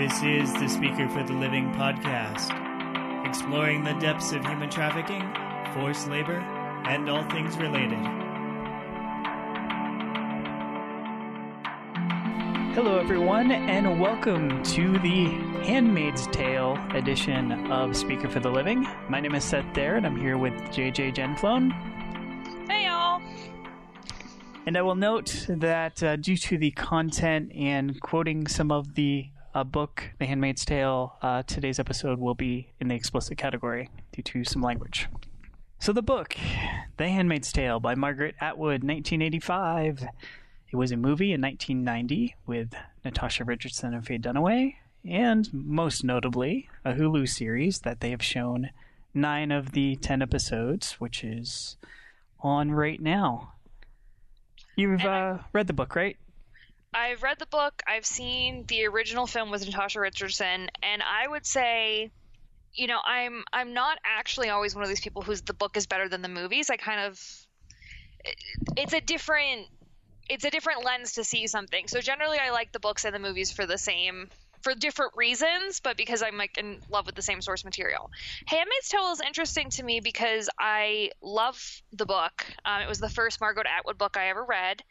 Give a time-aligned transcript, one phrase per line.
[0.00, 2.48] This is the Speaker for the Living podcast,
[3.28, 5.20] exploring the depths of human trafficking,
[5.74, 6.38] forced labor,
[6.88, 7.98] and all things related.
[12.72, 15.26] Hello, everyone, and welcome to the
[15.66, 18.88] Handmaid's Tale edition of Speaker for the Living.
[19.10, 21.72] My name is Seth Daire, and I'm here with JJ Janflone.
[22.70, 23.20] Hey, y'all.
[24.64, 29.28] And I will note that uh, due to the content and quoting some of the
[29.54, 34.22] uh, book, The Handmaid's Tale, uh, today's episode will be in the explicit category due
[34.22, 35.08] to some language.
[35.78, 36.36] So, the book,
[36.98, 40.04] The Handmaid's Tale by Margaret Atwood, 1985.
[40.72, 46.68] It was a movie in 1990 with Natasha Richardson and Faye Dunaway, and most notably,
[46.84, 48.70] a Hulu series that they have shown
[49.14, 51.76] nine of the ten episodes, which is
[52.40, 53.54] on right now.
[54.76, 56.16] You've uh, read the book, right?
[56.92, 57.82] I've read the book.
[57.86, 62.10] I've seen the original film with Natasha Richardson, and I would say,
[62.72, 65.86] you know, I'm I'm not actually always one of these people whose the book is
[65.86, 66.68] better than the movies.
[66.68, 67.20] I kind of,
[68.76, 69.66] it's a different,
[70.28, 71.86] it's a different lens to see something.
[71.86, 74.28] So generally, I like the books and the movies for the same.
[74.62, 78.10] For different reasons, but because I'm like in love with the same source material.
[78.44, 81.58] Handmaid's Tale is interesting to me because I love
[81.94, 82.44] the book.
[82.66, 84.82] Um, it was the first Margaret Atwood book I ever read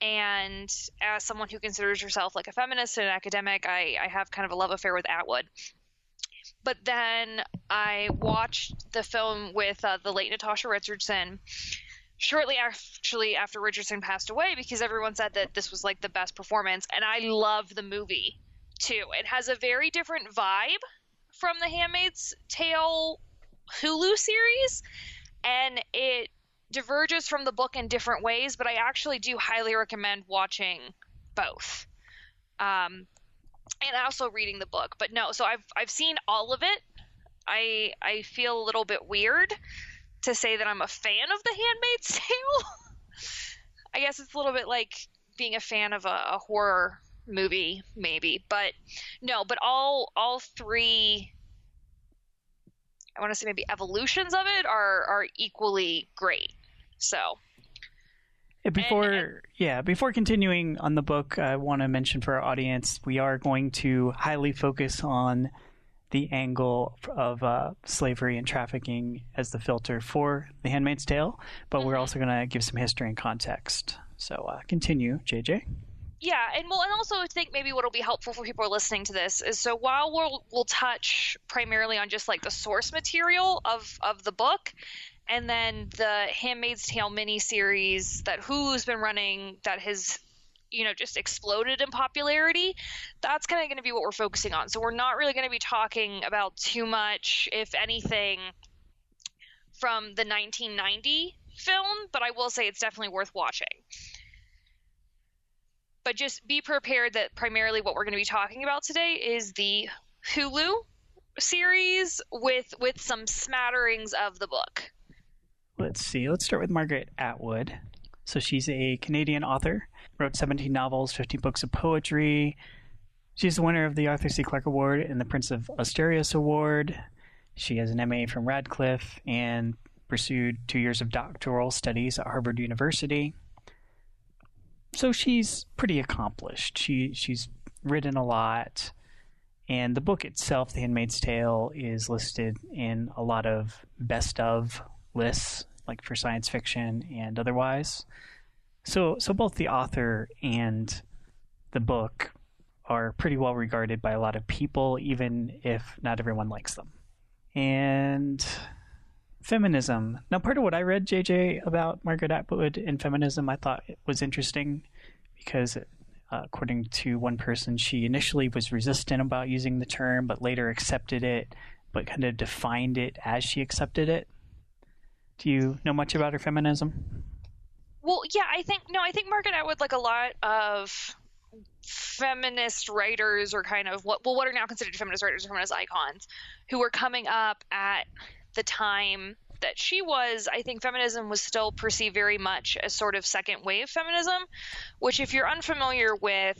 [0.00, 4.30] and as someone who considers herself like a feminist and an academic, I, I have
[4.30, 5.46] kind of a love affair with Atwood.
[6.64, 11.38] But then I watched the film with uh, the late Natasha Richardson
[12.16, 16.34] shortly actually after Richardson passed away because everyone said that this was like the best
[16.34, 18.38] performance, and I love the movie
[18.78, 19.04] too.
[19.18, 20.82] It has a very different vibe
[21.32, 23.20] from the Handmaid's Tale
[23.80, 24.82] Hulu series,
[25.44, 26.28] and it
[26.70, 30.80] diverges from the book in different ways, but I actually do highly recommend watching
[31.34, 31.86] both.
[32.60, 33.06] Um,
[33.82, 34.96] and also reading the book.
[34.98, 36.80] But no, so I've I've seen all of it.
[37.46, 39.52] I I feel a little bit weird
[40.22, 42.70] to say that I'm a fan of The Handmaid's Tale.
[43.94, 44.94] I guess it's a little bit like
[45.36, 48.44] being a fan of a, a horror movie, maybe.
[48.48, 48.72] But
[49.22, 51.32] no, but all all three
[53.16, 56.52] I want to say maybe evolutions of it are are equally great.
[56.98, 57.18] So
[58.70, 63.00] before and, yeah before continuing on the book i want to mention for our audience
[63.04, 65.50] we are going to highly focus on
[66.10, 71.38] the angle of uh, slavery and trafficking as the filter for the handmaid's tale
[71.70, 71.88] but mm-hmm.
[71.88, 75.62] we're also going to give some history and context so uh, continue jj
[76.20, 79.12] yeah, and well, and also I think maybe what'll be helpful for people listening to
[79.12, 83.98] this is so while we'll we'll touch primarily on just like the source material of
[84.02, 84.74] of the book,
[85.28, 90.18] and then the Handmaid's Tale miniseries that Hulu's been running that has
[90.70, 92.76] you know just exploded in popularity
[93.22, 94.68] that's kind of going to be what we're focusing on.
[94.68, 98.38] So we're not really going to be talking about too much if anything
[99.78, 103.66] from the 1990 film but i will say it's definitely worth watching.
[106.04, 109.52] But just be prepared that primarily what we're going to be talking about today is
[109.52, 109.88] the
[110.34, 110.74] hulu
[111.38, 114.90] series with with some smatterings of the book
[115.78, 116.28] let's see.
[116.28, 117.78] Let's start with Margaret Atwood.
[118.24, 122.56] So she's a Canadian author, wrote 17 novels, 15 books of poetry.
[123.34, 124.42] She's the winner of the Arthur C.
[124.42, 126.98] Clarke Award and the Prince of Asturias Award.
[127.54, 129.74] She has an MA from Radcliffe and
[130.08, 133.34] pursued two years of doctoral studies at Harvard University.
[134.94, 136.78] So she's pretty accomplished.
[136.78, 137.48] She she's
[137.84, 138.92] written a lot,
[139.68, 144.82] and the book itself, The Handmaid's Tale, is listed in a lot of best of
[145.18, 148.06] lists, like for science fiction and otherwise.
[148.84, 151.02] So, so both the author and
[151.72, 152.32] the book
[152.86, 156.92] are pretty well regarded by a lot of people, even if not everyone likes them.
[157.54, 158.44] And
[159.42, 160.20] feminism.
[160.30, 164.22] Now, part of what I read, JJ, about Margaret Atwood and feminism, I thought was
[164.22, 164.82] interesting
[165.38, 165.82] because, uh,
[166.30, 171.22] according to one person, she initially was resistant about using the term, but later accepted
[171.22, 171.54] it,
[171.92, 174.28] but kind of defined it as she accepted it.
[175.38, 177.24] Do you know much about her feminism?
[178.02, 181.16] Well, yeah, I think no, I think Margaret Atwood, like a lot of
[181.82, 185.72] feminist writers, or kind of what well, what are now considered feminist writers or feminist
[185.72, 186.26] icons,
[186.70, 188.04] who were coming up at
[188.54, 193.16] the time that she was, I think feminism was still perceived very much as sort
[193.16, 194.42] of second wave feminism,
[194.98, 196.58] which, if you're unfamiliar with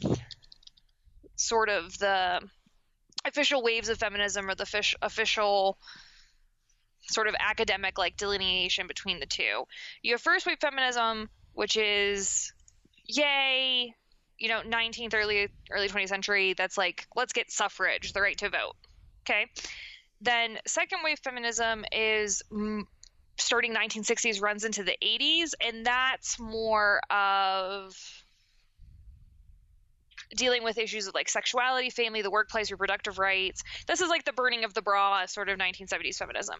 [1.36, 2.40] sort of the
[3.24, 5.78] official waves of feminism or the fish, official
[7.08, 9.64] sort of academic like delineation between the two.
[10.02, 12.52] You have first wave feminism, which is
[13.06, 13.94] yay,
[14.38, 18.48] you know 19th early early 20th century that's like let's get suffrage the right to
[18.48, 18.74] vote
[19.22, 19.46] okay
[20.20, 22.42] then second wave feminism is
[23.36, 27.94] starting 1960s runs into the 80s and that's more of
[30.36, 33.62] dealing with issues of like sexuality family the workplace reproductive rights.
[33.86, 36.56] This is like the burning of the bra sort of 1970s feminism.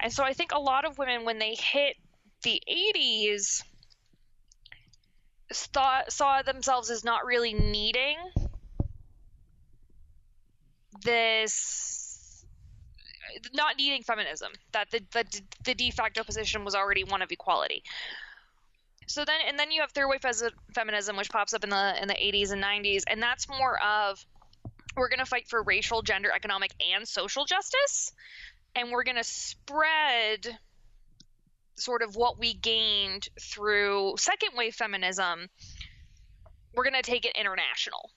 [0.00, 1.96] And so i think a lot of women when they hit
[2.42, 3.62] the 80s
[5.52, 8.16] thought saw themselves as not really needing
[11.04, 12.44] this
[13.52, 17.82] not needing feminism that the, the the de facto position was already one of equality
[19.10, 20.24] so then and then you have third wave
[20.74, 24.24] feminism which pops up in the in the 80s and 90s and that's more of
[24.96, 28.12] we're going to fight for racial gender economic and social justice
[28.74, 30.58] and we're going to spread
[31.80, 35.48] sort of what we gained through second wave feminism,
[36.74, 38.10] we're going to take it international.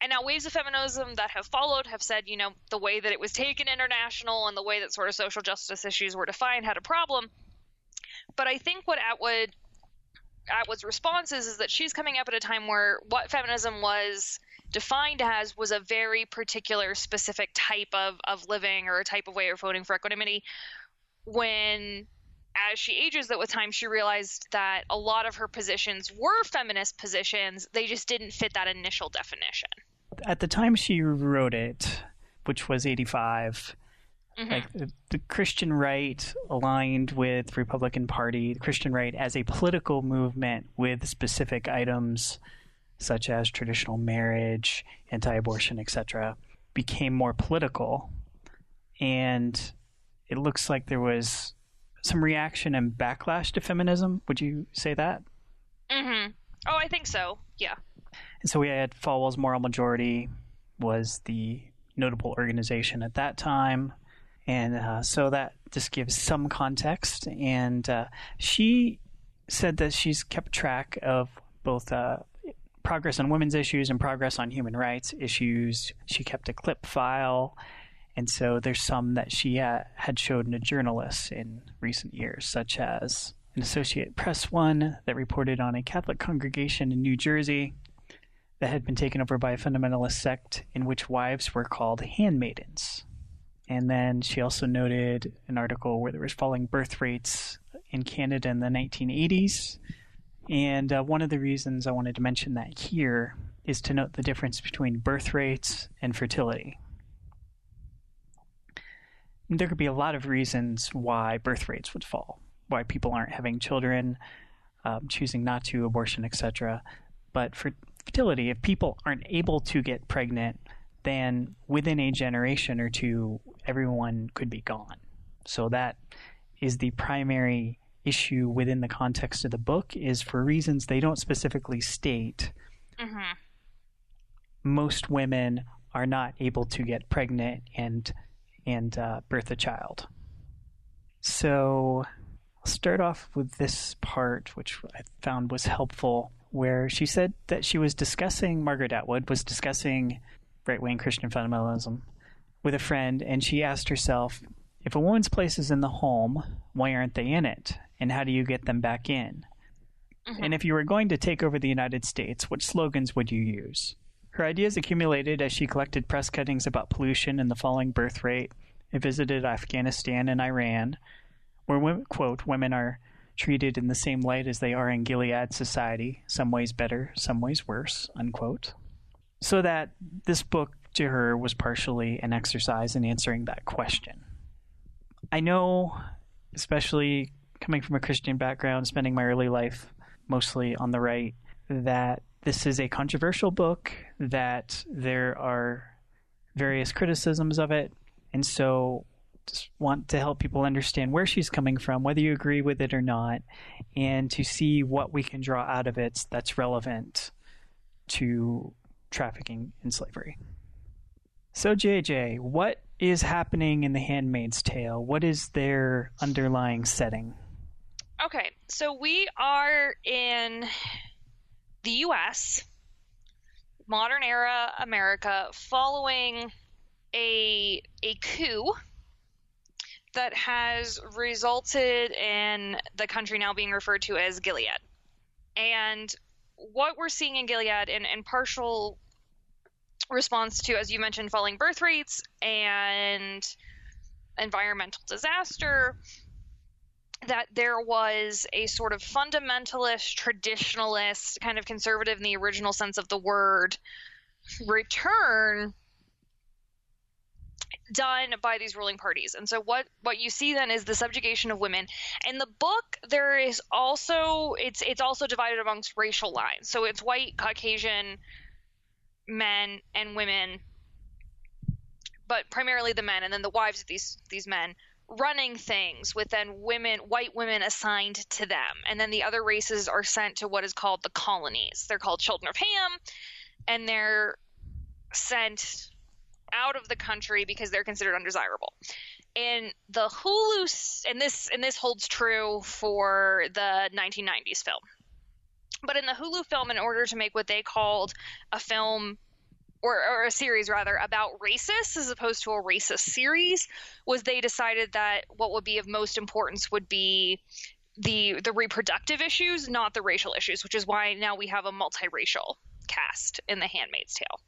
[0.00, 3.10] And now waves of feminism that have followed have said, you know, the way that
[3.10, 6.64] it was taken international and the way that sort of social justice issues were defined
[6.64, 7.28] had a problem.
[8.36, 9.50] But I think what Atwood
[10.50, 13.80] Uh, Atwood's response is, is that she's coming up at a time where what feminism
[13.80, 14.38] was
[14.70, 19.34] defined as was a very particular specific type of, of living or a type of
[19.34, 20.42] way of voting for equanimity.
[21.24, 22.06] When
[22.72, 26.44] as she ages that with time she realized that a lot of her positions were
[26.44, 27.68] feminist positions.
[27.72, 29.68] They just didn't fit that initial definition.
[30.26, 32.02] At the time she wrote it
[32.44, 33.76] which was 85
[34.38, 34.50] mm-hmm.
[34.50, 40.02] like the, the, christian right aligned with republican party the christian right as a political
[40.02, 42.38] movement with specific items
[42.98, 46.36] such as traditional marriage anti-abortion etc
[46.74, 48.10] became more political
[49.00, 49.72] and
[50.28, 51.54] it looks like there was
[52.02, 54.22] some reaction and backlash to feminism.
[54.28, 55.22] Would you say that?
[55.90, 56.30] Mm-hmm.
[56.66, 57.38] Oh, I think so.
[57.58, 57.74] Yeah.
[58.42, 60.28] And so we had Falwell's Moral Majority
[60.78, 61.62] was the
[61.96, 63.92] notable organization at that time.
[64.48, 67.28] And uh, so that just gives some context.
[67.28, 68.06] And uh,
[68.38, 68.98] she
[69.48, 71.28] said that she's kept track of
[71.62, 72.16] both uh,
[72.82, 75.92] progress on women's issues and progress on human rights issues.
[76.06, 77.54] She kept a clip file
[78.18, 82.80] and so there's some that she uh, had showed to journalists in recent years, such
[82.80, 87.74] as an Associate Press one that reported on a Catholic congregation in New Jersey
[88.58, 93.04] that had been taken over by a fundamentalist sect in which wives were called handmaidens.
[93.68, 97.58] And then she also noted an article where there was falling birth rates
[97.90, 99.78] in Canada in the 1980s.
[100.48, 104.14] And uh, one of the reasons I wanted to mention that here is to note
[104.14, 106.78] the difference between birth rates and fertility
[109.56, 113.32] there could be a lot of reasons why birth rates would fall, why people aren't
[113.32, 114.18] having children,
[114.84, 116.82] um, choosing not to, abortion, etc.
[117.32, 117.72] But for
[118.04, 120.60] fertility, if people aren't able to get pregnant,
[121.04, 124.96] then within a generation or two, everyone could be gone.
[125.46, 125.96] So that
[126.60, 131.18] is the primary issue within the context of the book is for reasons they don't
[131.18, 132.52] specifically state.
[132.98, 133.32] Mm-hmm.
[134.64, 138.12] Most women are not able to get pregnant and
[138.66, 140.08] and uh, birth a child.
[141.20, 142.04] So
[142.58, 147.64] I'll start off with this part, which I found was helpful, where she said that
[147.64, 150.20] she was discussing, Margaret Atwood was discussing
[150.66, 152.02] right wing Christian fundamentalism
[152.68, 154.42] with a friend, and she asked herself,
[154.84, 156.42] if a woman's place is in the home,
[156.74, 157.78] why aren't they in it?
[157.98, 159.46] And how do you get them back in?
[160.28, 160.44] Mm-hmm.
[160.44, 163.40] And if you were going to take over the United States, what slogans would you
[163.40, 163.96] use?
[164.32, 168.52] Her ideas accumulated as she collected press cuttings about pollution and the falling birth rate
[168.92, 170.98] and visited Afghanistan and Iran,
[171.64, 173.00] where, quote, women are
[173.38, 177.40] treated in the same light as they are in Gilead society, some ways better, some
[177.40, 178.74] ways worse, unquote.
[179.40, 179.92] So that
[180.26, 184.24] this book to her was partially an exercise in answering that question.
[185.30, 185.96] I know,
[186.54, 189.92] especially coming from a Christian background, spending my early life
[190.28, 191.34] mostly on the right,
[191.68, 195.84] that this is a controversial book, that there are
[196.56, 197.92] various criticisms of it,
[198.32, 199.04] and so
[199.46, 202.92] just want to help people understand where she's coming from, whether you agree with it
[202.92, 203.42] or not,
[203.96, 207.30] and to see what we can draw out of it that's relevant
[208.08, 208.72] to
[209.10, 210.36] trafficking and slavery.
[211.58, 215.04] So, JJ, what is happening in The Handmaid's Tale?
[215.04, 217.34] What is their underlying setting?
[218.24, 220.64] Okay, so we are in
[221.82, 222.62] the US,
[223.88, 226.52] modern era America, following
[227.12, 228.72] a a coup
[230.14, 234.78] that has resulted in the country now being referred to as Gilead.
[235.56, 236.14] And
[236.54, 238.96] what we're seeing in Gilead in, in partial
[240.10, 243.42] response to, as you mentioned, falling birth rates and
[244.38, 245.96] environmental disaster,
[247.26, 252.98] that there was a sort of fundamentalist, traditionalist, kind of conservative in the original sense
[252.98, 253.76] of the word
[254.66, 255.74] return
[257.92, 259.34] done by these ruling parties.
[259.34, 261.86] And so what what you see then is the subjugation of women.
[262.28, 266.68] In the book there is also it's it's also divided amongst racial lines.
[266.68, 268.18] So it's white, Caucasian
[269.28, 270.58] men and women
[272.26, 274.74] but primarily the men and then the wives of these these men
[275.08, 279.88] running things with then women white women assigned to them and then the other races
[279.88, 282.98] are sent to what is called the colonies they're called children of ham
[283.66, 284.36] and they're
[285.12, 285.90] sent
[286.52, 288.72] out of the country because they're considered undesirable.
[289.36, 294.80] And the Hulu, and this and this holds true for the 1990s film.
[295.82, 298.12] But in the Hulu film, in order to make what they called
[298.52, 299.18] a film
[299.82, 303.68] or, or, a series rather about racists as opposed to a racist series
[304.04, 307.40] was they decided that what would be of most importance would be
[307.96, 311.72] the the reproductive issues not the racial issues which is why now we have a
[311.72, 312.54] multiracial
[312.88, 314.40] cast in the handmaid's tale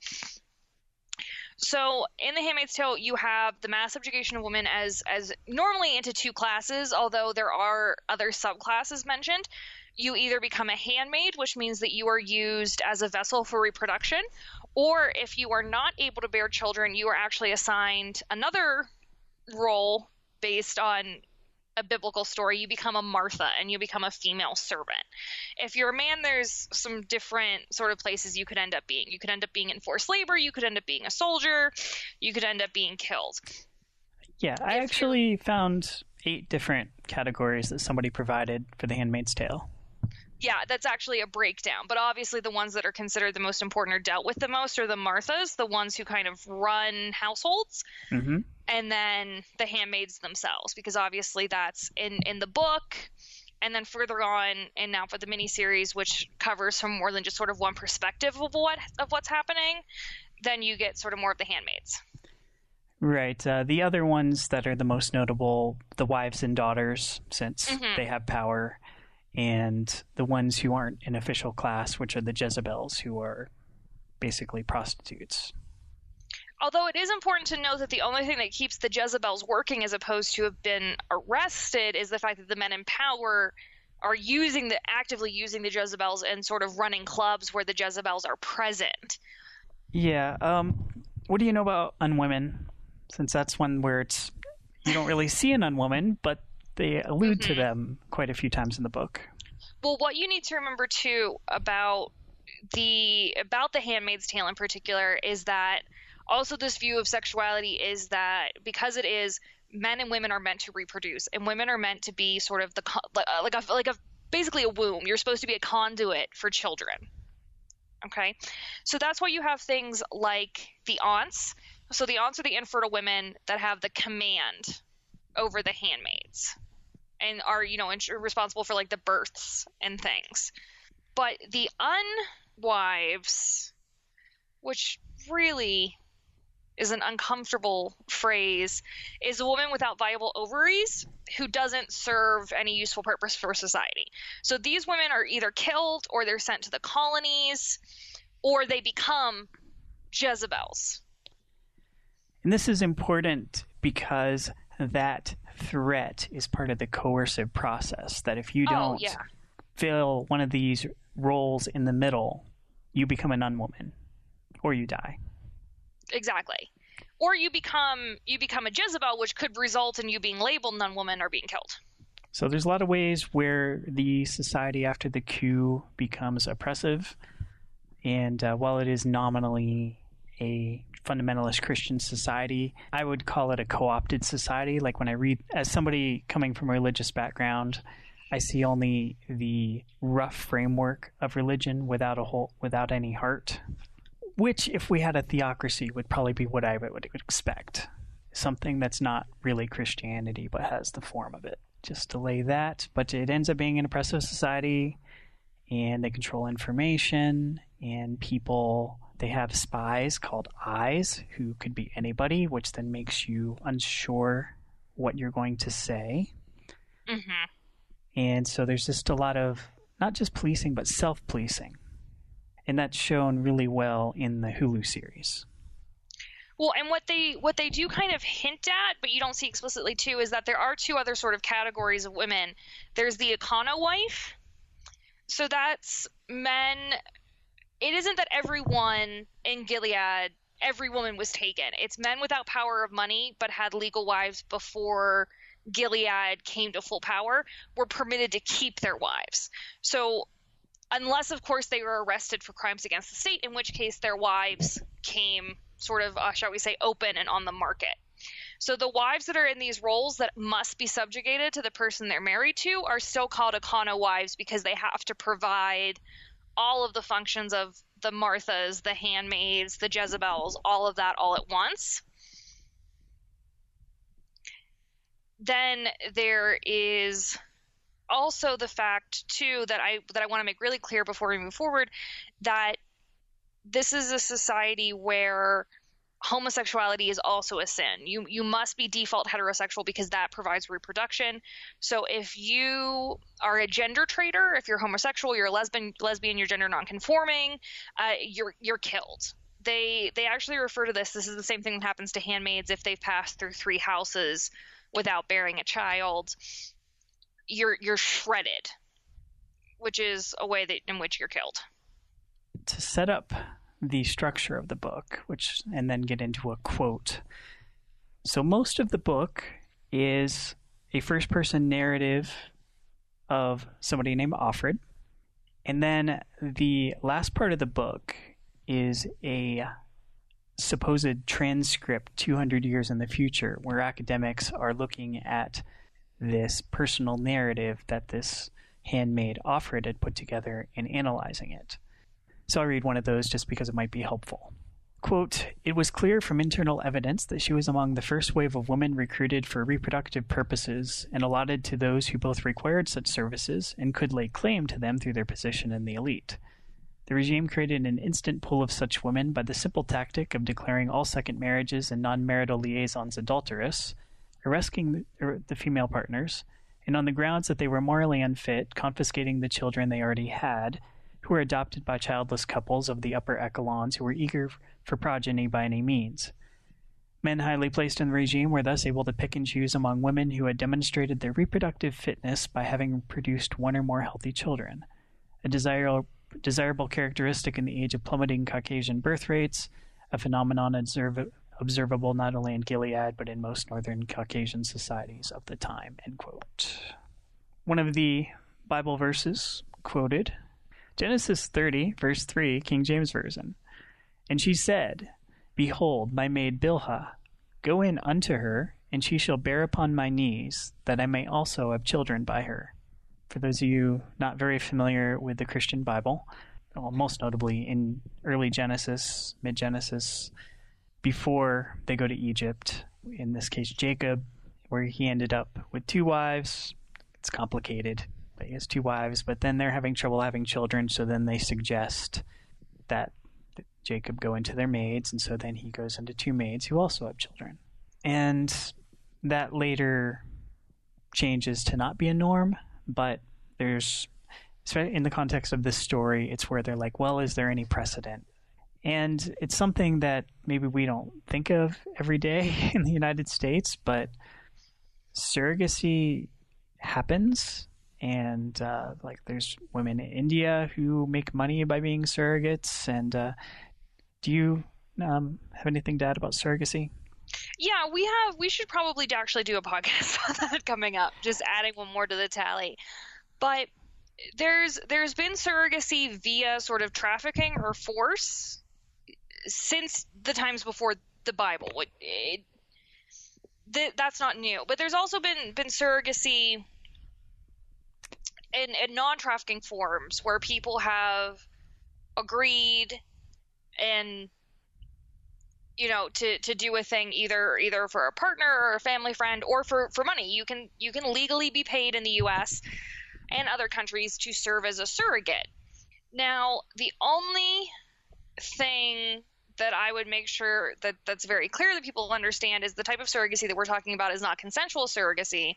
[1.62, 5.96] so in The Handmaid's Tale, you have the mass subjugation of women as as normally
[5.96, 9.46] into two classes, although there are other subclasses mentioned.
[10.00, 13.61] You either become a handmaid, which means that you are used as a vessel for
[13.61, 14.21] reproduction,
[14.75, 18.88] or if you are not able to bear children, you are actually assigned another
[19.54, 20.09] role
[20.40, 21.04] based on
[21.76, 25.04] a biblical story, you become a Martha and you become a female servant.
[25.57, 29.07] If you're a man, there's some different sort of places you could end up being.
[29.09, 31.73] You could end up being in forced labor, you could end up being a soldier,
[32.21, 33.38] you could end up being killed.
[34.38, 39.69] Yeah, I if actually found eight different categories that somebody provided for The Handmaid's Tale
[40.40, 41.85] yeah, that's actually a breakdown.
[41.88, 44.78] But obviously, the ones that are considered the most important or dealt with the most
[44.78, 48.38] are the Marthas, the ones who kind of run households, mm-hmm.
[48.68, 52.97] and then the handmaids themselves, because obviously that's in in the book.
[53.62, 57.37] And then further on, and now for the miniseries, which covers from more than just
[57.37, 59.82] sort of one perspective of what of what's happening,
[60.42, 62.00] then you get sort of more of the handmaids.
[63.02, 63.47] Right.
[63.47, 67.97] Uh, the other ones that are the most notable, the wives and daughters, since mm-hmm.
[67.97, 68.78] they have power
[69.34, 73.49] and the ones who aren't in official class, which are the Jezebels, who are
[74.18, 75.52] basically prostitutes.
[76.62, 79.82] Although it is important to note that the only thing that keeps the Jezebels working
[79.82, 83.54] as opposed to have been arrested is the fact that the men in power
[84.02, 88.25] are using the actively using the Jezebels and sort of running clubs where the Jezebels
[88.25, 89.18] are present.
[89.92, 90.37] Yeah.
[90.40, 90.87] Um,
[91.28, 92.54] what do you know about unwomen?
[93.12, 94.30] Since that's one where it's
[94.87, 96.42] you don't really see an unwoman, but
[96.76, 97.48] they allude mm-hmm.
[97.48, 99.20] to them quite a few times in the book.
[99.82, 102.12] Well, what you need to remember too about
[102.74, 105.80] the about the Handmaid's Tale in particular is that
[106.26, 109.40] also this view of sexuality is that because it is
[109.72, 112.74] men and women are meant to reproduce and women are meant to be sort of
[112.74, 112.82] the
[113.16, 113.94] uh, like a like a
[114.30, 115.06] basically a womb.
[115.06, 116.96] You're supposed to be a conduit for children.
[118.06, 118.36] Okay?
[118.84, 121.54] So that's why you have things like the aunts.
[121.92, 124.80] So the aunts are the infertile women that have the command
[125.37, 126.54] over the handmaids
[127.20, 130.52] and are you know responsible for like the births and things.
[131.14, 131.68] But the
[132.62, 133.72] unwives
[134.60, 134.99] which
[135.30, 135.96] really
[136.76, 138.82] is an uncomfortable phrase
[139.20, 141.06] is a woman without viable ovaries
[141.37, 144.06] who doesn't serve any useful purpose for society.
[144.42, 147.78] So these women are either killed or they're sent to the colonies
[148.42, 149.49] or they become
[150.12, 151.02] jezebels.
[152.42, 154.50] And this is important because
[154.87, 158.22] that threat is part of the coercive process.
[158.22, 159.16] That if you oh, don't oh, yeah.
[159.76, 162.44] fill one of these roles in the middle,
[162.92, 163.92] you become an unwoman
[164.62, 165.18] or you die.
[166.12, 166.70] Exactly.
[167.18, 170.80] Or you become you become a Jezebel, which could result in you being labeled an
[170.80, 171.78] unwoman or being killed.
[172.32, 177.16] So there's a lot of ways where the society after the coup becomes oppressive,
[178.04, 179.99] and uh, while it is nominally
[180.40, 182.75] a fundamentalist Christian society.
[182.92, 184.80] I would call it a co opted society.
[184.80, 187.83] Like when I read, as somebody coming from a religious background,
[188.33, 193.61] I see only the rough framework of religion without a whole, without any heart.
[194.37, 197.88] Which, if we had a theocracy, would probably be what I would expect.
[198.33, 201.59] Something that's not really Christianity, but has the form of it.
[201.83, 202.88] Just delay that.
[202.95, 204.99] But it ends up being an oppressive society,
[205.71, 212.46] and they control information, and people they have spies called eyes who could be anybody,
[212.46, 214.56] which then makes you unsure
[214.96, 216.32] what you're going to say.
[217.08, 217.44] Mm-hmm.
[218.16, 219.60] And so there's just a lot of
[220.00, 221.76] not just policing, but self policing.
[222.66, 225.44] and that's shown really well in the Hulu series.
[226.58, 229.48] Well, and what they what they do kind of hint at, but you don't see
[229.48, 232.54] explicitly too, is that there are two other sort of categories of women.
[232.94, 234.34] There's the econo wife.
[235.26, 236.76] So that's men.
[237.80, 241.64] It isn't that everyone in Gilead, every woman was taken.
[241.80, 245.28] It's men without power of money, but had legal wives before
[245.70, 247.44] Gilead came to full power,
[247.76, 249.50] were permitted to keep their wives.
[249.82, 250.26] So
[250.90, 254.16] unless of course they were arrested for crimes against the state, in which case their
[254.16, 257.94] wives came sort of, uh, shall we say, open and on the market.
[258.58, 262.08] So the wives that are in these roles that must be subjugated to the person
[262.08, 265.99] they're married to are still called econo wives because they have to provide
[266.60, 271.34] all of the functions of the Marthas, the handmaids, the Jezebels, all of that all
[271.34, 272.02] at once.
[275.40, 277.38] Then there is
[278.10, 281.38] also the fact too that I that I want to make really clear before we
[281.38, 281.88] move forward
[282.42, 282.76] that
[283.64, 285.66] this is a society where
[286.22, 288.06] homosexuality is also a sin.
[288.06, 291.40] You you must be default heterosexual because that provides reproduction.
[291.80, 296.46] So if you are a gender traitor, if you're homosexual, you're a lesbian, lesbian, you're
[296.46, 297.58] gender nonconforming,
[297.98, 299.32] uh, you're you're killed.
[299.62, 301.12] They they actually refer to this.
[301.12, 304.50] This is the same thing that happens to handmaids if they've passed through three houses
[304.94, 306.34] without bearing a child.
[307.46, 308.70] You're you're shredded,
[309.78, 311.56] which is a way that in which you're killed.
[312.66, 313.32] To set up
[313.80, 317.20] the structure of the book, which and then get into a quote.
[318.25, 319.44] So most of the book
[319.90, 320.54] is
[320.92, 322.32] a first person narrative
[323.28, 324.78] of somebody named Offred.
[325.64, 328.14] And then the last part of the book
[328.66, 329.64] is a
[330.58, 335.62] supposed transcript 200 years in the future where academics are looking at
[336.20, 338.50] this personal narrative that this
[338.87, 341.78] handmaid Offred had put together and analyzing it.
[342.50, 344.52] So I'll read one of those just because it might be helpful.
[345.02, 348.69] Quote, it was clear from internal evidence that she was among the first wave of
[348.69, 353.95] women recruited for reproductive purposes and allotted to those who both required such services and
[353.95, 356.39] could lay claim to them through their position in the elite.
[357.06, 360.91] The regime created an instant pool of such women by the simple tactic of declaring
[360.91, 363.95] all second marriages and non marital liaisons adulterous,
[364.45, 366.43] arresting the, er, the female partners,
[366.84, 370.80] and on the grounds that they were morally unfit, confiscating the children they already had
[371.30, 374.50] were adopted by childless couples of the upper echelons who were eager
[374.82, 376.32] for progeny by any means.
[377.23, 380.32] Men highly placed in the regime were thus able to pick and choose among women
[380.32, 384.84] who had demonstrated their reproductive fitness by having produced one or more healthy children,
[385.45, 386.08] a desirable,
[386.43, 389.69] desirable characteristic in the age of plummeting Caucasian birth rates,
[390.10, 395.45] a phenomenon observ- observable not only in Gilead but in most northern Caucasian societies of
[395.47, 395.97] the time.
[397.64, 398.26] One of the
[398.66, 400.32] Bible verses quoted
[401.00, 403.54] Genesis 30, verse 3, King James Version.
[404.28, 405.08] And she said,
[405.56, 407.13] Behold, my maid Bilhah,
[407.63, 411.73] go in unto her, and she shall bear upon my knees, that I may also
[411.73, 412.75] have children by her.
[413.30, 416.26] For those of you not very familiar with the Christian Bible,
[416.76, 420.30] well, most notably in early Genesis, mid Genesis,
[421.00, 424.23] before they go to Egypt, in this case Jacob,
[424.69, 426.75] where he ended up with two wives.
[427.15, 428.04] It's complicated
[428.46, 432.22] he has two wives, but then they're having trouble having children, so then they suggest
[432.88, 433.12] that
[433.82, 437.06] Jacob go into their maids, and so then he goes into two maids who also
[437.06, 437.58] have children.
[438.04, 438.54] And
[439.22, 440.24] that later
[441.14, 443.20] changes to not be a norm, but
[443.58, 444.08] there's
[444.76, 448.24] in the context of this story, it's where they're like, well, is there any precedent?
[448.84, 453.76] And it's something that maybe we don't think of every day in the United States,
[453.84, 454.10] but
[455.14, 456.28] surrogacy
[456.78, 457.68] happens
[458.00, 462.89] and uh, like there's women in India who make money by being surrogates.
[462.89, 463.32] And uh,
[464.23, 464.65] do you
[465.02, 466.91] um, have anything to add about surrogacy?
[467.58, 468.36] Yeah, we have.
[468.39, 471.13] We should probably actually do a podcast on that coming up.
[471.23, 472.76] Just adding one more to the tally,
[473.39, 473.69] but
[474.36, 478.63] there's there's been surrogacy via sort of trafficking or force
[479.47, 481.82] since the times before the Bible.
[482.00, 482.41] It,
[483.75, 486.65] it, that's not new, but there's also been been surrogacy
[488.52, 491.39] in, in non-trafficking forms where people have
[492.17, 492.99] agreed
[493.80, 494.28] and
[495.76, 499.15] you know to to do a thing either either for a partner or a family
[499.15, 500.30] friend or for for money.
[500.30, 502.60] You can you can legally be paid in the US
[503.30, 505.49] and other countries to serve as a surrogate.
[506.13, 507.71] Now the only
[508.41, 509.23] thing
[509.58, 513.00] that I would make sure that that's very clear that people understand is the type
[513.00, 515.54] of surrogacy that we're talking about is not consensual surrogacy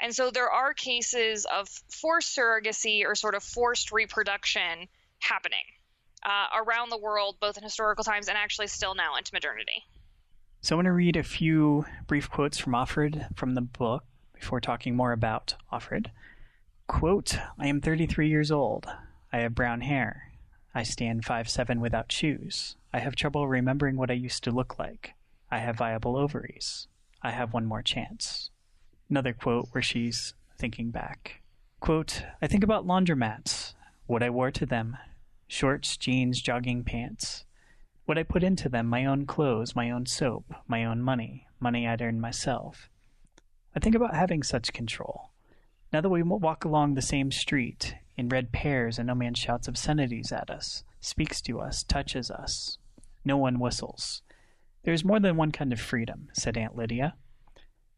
[0.00, 5.64] and so there are cases of forced surrogacy or sort of forced reproduction happening.
[6.24, 9.84] uh, around the world, both in historical times and actually still now into modernity.
[10.60, 14.02] So I want to read a few brief quotes from Offred from the book
[14.34, 16.06] before talking more about Offred.
[16.88, 18.86] Quote, I am 33 years old.
[19.32, 20.32] I have brown hair.
[20.74, 22.76] I stand five seven without shoes.
[22.92, 25.12] I have trouble remembering what I used to look like.
[25.50, 26.88] I have viable ovaries.
[27.22, 28.50] I have one more chance.
[29.08, 31.42] Another quote where she's thinking back.
[31.80, 33.74] Quote, I think about laundromats,
[34.06, 34.96] what I wore to them,
[35.46, 37.44] shorts, jeans, jogging pants.
[38.04, 41.86] What I put into them, my own clothes, my own soap, my own money, money
[41.86, 42.88] I'd earned myself.
[43.74, 45.30] I think about having such control.
[45.92, 49.68] Now that we walk along the same street, in red pairs, and no man shouts
[49.68, 52.78] obscenities at us, speaks to us, touches us.
[53.24, 54.22] No one whistles.
[54.84, 57.14] There is more than one kind of freedom, said Aunt Lydia.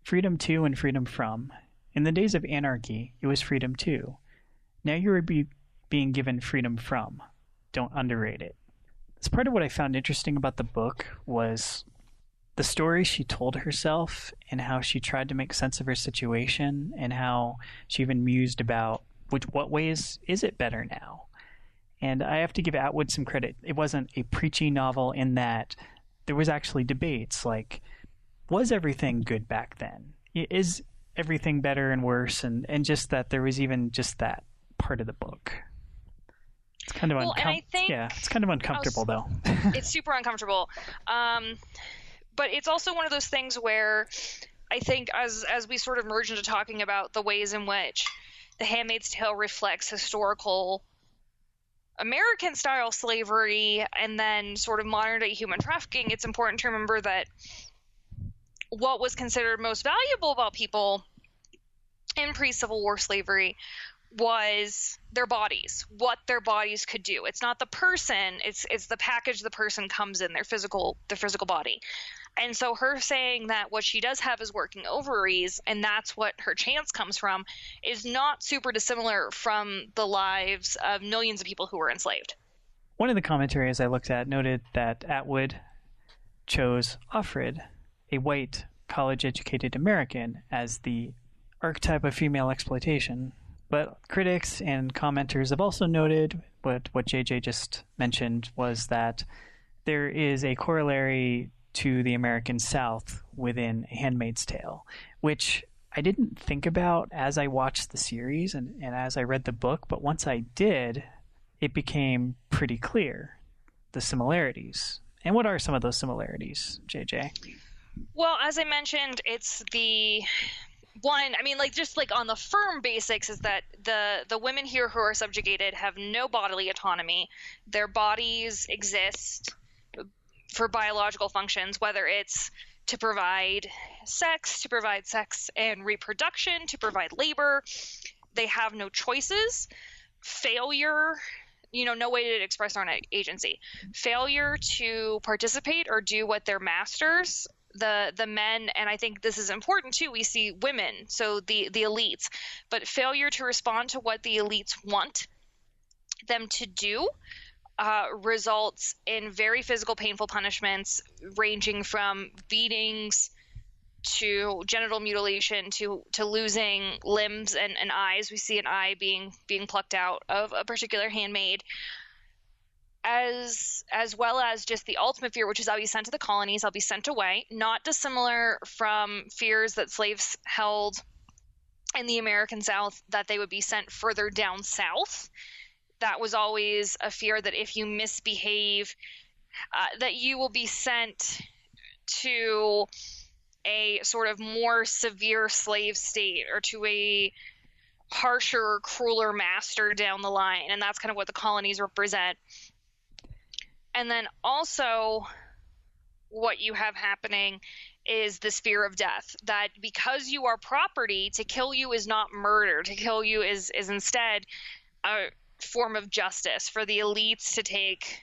[0.08, 1.52] Freedom to and freedom from.
[1.92, 4.16] In the days of anarchy, it was freedom to.
[4.82, 5.48] Now you are be-
[5.90, 7.22] being given freedom from.
[7.72, 8.56] Don't underrate it.
[9.14, 11.84] That's part of what I found interesting about the book was
[12.56, 16.94] the story she told herself and how she tried to make sense of her situation
[16.96, 21.24] and how she even mused about which what ways is it better now?
[22.00, 23.56] And I have to give Atwood some credit.
[23.62, 25.76] It wasn't a preachy novel in that
[26.24, 27.82] there was actually debates like
[28.48, 30.14] was everything good back then?
[30.34, 30.82] Is
[31.18, 34.44] everything better and worse and and just that there was even just that
[34.78, 35.52] part of the book.
[36.84, 37.86] It's kind of well, uncomfortable.
[37.88, 39.50] Yeah, it's kind of uncomfortable was, though.
[39.74, 40.70] it's super uncomfortable.
[41.06, 41.58] Um,
[42.34, 44.08] but it's also one of those things where
[44.70, 48.06] I think as as we sort of merge into talking about the ways in which
[48.58, 50.82] The Handmaid's Tale reflects historical
[51.98, 57.00] American style slavery and then sort of modern day human trafficking, it's important to remember
[57.00, 57.26] that
[58.70, 61.04] what was considered most valuable about people
[62.16, 63.56] in pre Civil War slavery
[64.16, 67.26] was their bodies, what their bodies could do.
[67.26, 71.16] It's not the person, it's it's the package the person comes in, their physical their
[71.16, 71.80] physical body.
[72.40, 76.34] And so her saying that what she does have is working ovaries and that's what
[76.38, 77.44] her chance comes from
[77.82, 82.34] is not super dissimilar from the lives of millions of people who were enslaved.
[82.96, 85.60] One of the commentaries I looked at noted that Atwood
[86.46, 87.60] chose Offred,
[88.10, 91.12] a white college educated American, as the
[91.60, 93.32] archetype of female exploitation.
[93.70, 99.24] But critics and commenters have also noted what what JJ just mentioned was that
[99.84, 104.84] there is a corollary to the American South within Handmaid's Tale,
[105.20, 109.44] which I didn't think about as I watched the series and, and as I read
[109.44, 111.04] the book, but once I did,
[111.60, 113.38] it became pretty clear
[113.92, 115.00] the similarities.
[115.24, 117.32] And what are some of those similarities, JJ?
[118.14, 120.22] Well, as I mentioned, it's the
[121.00, 124.64] one i mean like just like on the firm basics is that the the women
[124.64, 127.28] here who are subjugated have no bodily autonomy
[127.68, 129.54] their bodies exist
[130.52, 132.50] for biological functions, whether it's
[132.86, 133.66] to provide
[134.04, 137.62] sex, to provide sex and reproduction, to provide labor.
[138.34, 139.68] They have no choices.
[140.22, 141.14] Failure,
[141.70, 143.60] you know, no way to express their own agency.
[143.92, 147.46] Failure to participate or do what their masters
[147.78, 151.68] the the men and i think this is important too we see women so the
[151.72, 152.28] the elites
[152.70, 155.26] but failure to respond to what the elites want
[156.26, 157.08] them to do
[157.78, 161.00] uh, results in very physical, painful punishments,
[161.36, 163.30] ranging from beatings
[164.02, 168.30] to genital mutilation to to losing limbs and, and eyes.
[168.30, 171.62] We see an eye being being plucked out of a particular handmaid.
[173.10, 176.18] As as well as just the ultimate fear, which is I'll be sent to the
[176.18, 180.96] colonies, I'll be sent away, not dissimilar from fears that slaves held
[181.98, 185.30] in the American South that they would be sent further down south
[186.00, 188.94] that was always a fear that if you misbehave,
[189.76, 191.40] uh, that you will be sent
[192.06, 192.84] to
[193.64, 197.32] a sort of more severe slave state or to a
[198.10, 200.70] harsher, crueler master down the line.
[200.70, 202.38] And that's kind of what the colonies represent.
[203.94, 205.26] And then also,
[206.28, 207.60] what you have happening
[208.06, 212.32] is this fear of death that because you are property to kill you is not
[212.32, 214.44] murder to kill you is is instead
[215.04, 215.26] a,
[215.60, 218.20] form of justice for the elites to take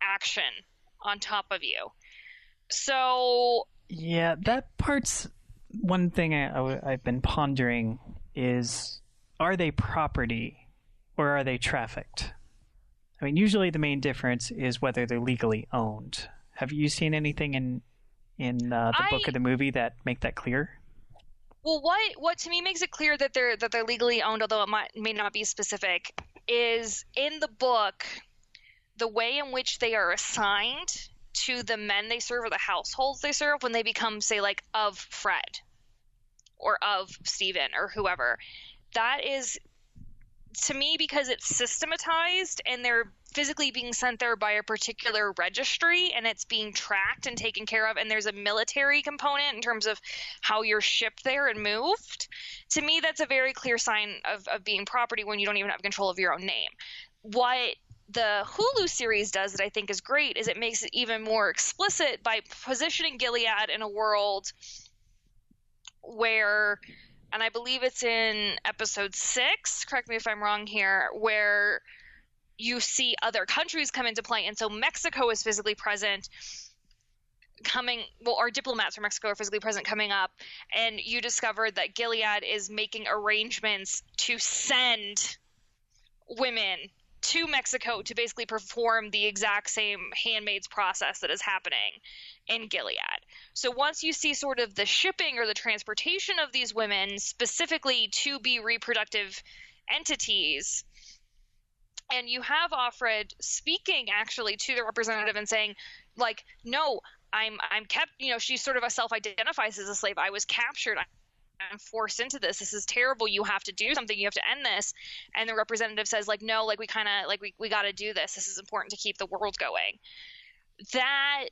[0.00, 0.44] action
[1.02, 1.88] on top of you.
[2.70, 5.28] So yeah, that part's
[5.80, 7.98] one thing I, I, have been pondering
[8.34, 9.00] is
[9.40, 10.68] are they property
[11.16, 12.32] or are they trafficked?
[13.20, 16.28] I mean, usually the main difference is whether they're legally owned.
[16.54, 17.82] Have you seen anything in
[18.38, 20.70] in uh, the I, book or the movie that make that clear?
[21.64, 24.62] Well, what what to me makes it clear that they're that they're legally owned, although
[24.62, 26.12] it might, may not be specific,
[26.46, 28.04] is in the book.
[28.96, 33.20] the way in which they are assigned to the men they serve or the households
[33.20, 35.60] they serve when they become, say, like of Fred
[36.56, 38.38] or of Stephen or whoever.
[38.94, 39.58] That is
[40.54, 46.12] to me because it's systematized and they're physically being sent there by a particular registry
[46.16, 49.86] and it's being tracked and taken care of and there's a military component in terms
[49.86, 50.00] of
[50.40, 52.28] how you're shipped there and moved
[52.70, 55.70] to me that's a very clear sign of, of being property when you don't even
[55.70, 56.70] have control of your own name.
[57.22, 57.74] What
[58.10, 61.50] the Hulu series does that I think is great is it makes it even more
[61.50, 64.50] explicit by positioning Gilead in a world
[66.02, 66.80] where
[67.32, 71.82] and I believe it's in episode 6, correct me if I'm wrong here, where
[72.58, 76.28] you see other countries come into play and so Mexico is physically present
[77.64, 80.30] coming well our diplomats from Mexico are physically present coming up
[80.76, 85.36] and you discovered that Gilead is making arrangements to send
[86.28, 86.78] women
[87.20, 91.78] to Mexico to basically perform the exact same handmaids process that is happening
[92.46, 93.17] in Gilead.
[93.58, 98.08] So once you see sort of the shipping or the transportation of these women specifically
[98.22, 99.42] to be reproductive
[99.92, 100.84] entities,
[102.12, 105.74] and you have Offred speaking actually to the representative and saying,
[106.16, 107.00] like, no,
[107.32, 110.18] I'm I'm kept, you know, she sort of self-identifies as a slave.
[110.18, 110.96] I was captured.
[111.60, 112.60] I'm forced into this.
[112.60, 113.26] This is terrible.
[113.26, 114.16] You have to do something.
[114.16, 114.94] You have to end this.
[115.34, 117.92] And the representative says, like, no, like we kind of like we, we got to
[117.92, 118.36] do this.
[118.36, 119.98] This is important to keep the world going.
[120.92, 121.46] That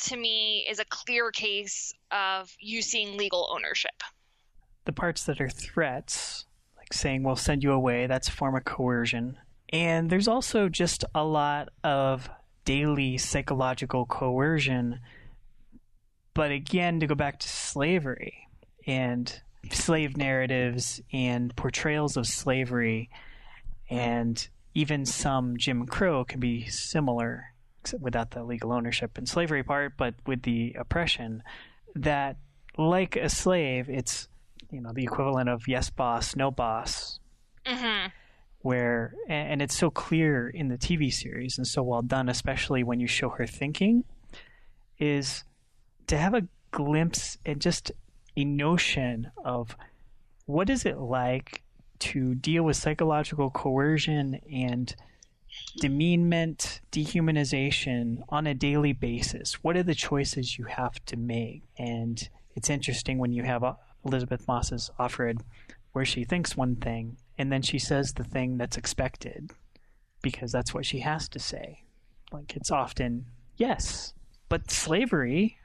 [0.00, 4.02] to me is a clear case of you seeing legal ownership.
[4.84, 8.64] The parts that are threats, like saying we'll send you away, that's a form of
[8.64, 9.38] coercion.
[9.70, 12.28] And there's also just a lot of
[12.64, 15.00] daily psychological coercion.
[16.34, 18.48] But again, to go back to slavery
[18.86, 23.08] and slave narratives and portrayals of slavery
[23.88, 27.53] and even some Jim Crow can be similar
[27.92, 31.42] without the legal ownership and slavery part, but with the oppression,
[31.94, 32.36] that
[32.78, 34.28] like a slave, it's
[34.70, 37.18] you know the equivalent of yes boss, no boss.
[37.66, 38.08] Mm-hmm.
[38.60, 43.00] Where and it's so clear in the TV series and so well done, especially when
[43.00, 44.04] you show her thinking,
[44.98, 45.44] is
[46.06, 47.92] to have a glimpse and just
[48.36, 49.76] a notion of
[50.46, 51.62] what is it like
[52.00, 54.94] to deal with psychological coercion and
[55.76, 59.54] demeanment, dehumanization on a daily basis.
[59.62, 61.62] What are the choices you have to make?
[61.78, 65.40] And it's interesting when you have uh, Elisabeth Moss's Offred,
[65.92, 69.50] where she thinks one thing and then she says the thing that's expected
[70.22, 71.82] because that's what she has to say.
[72.32, 74.14] Like it's often yes,
[74.48, 75.58] but slavery,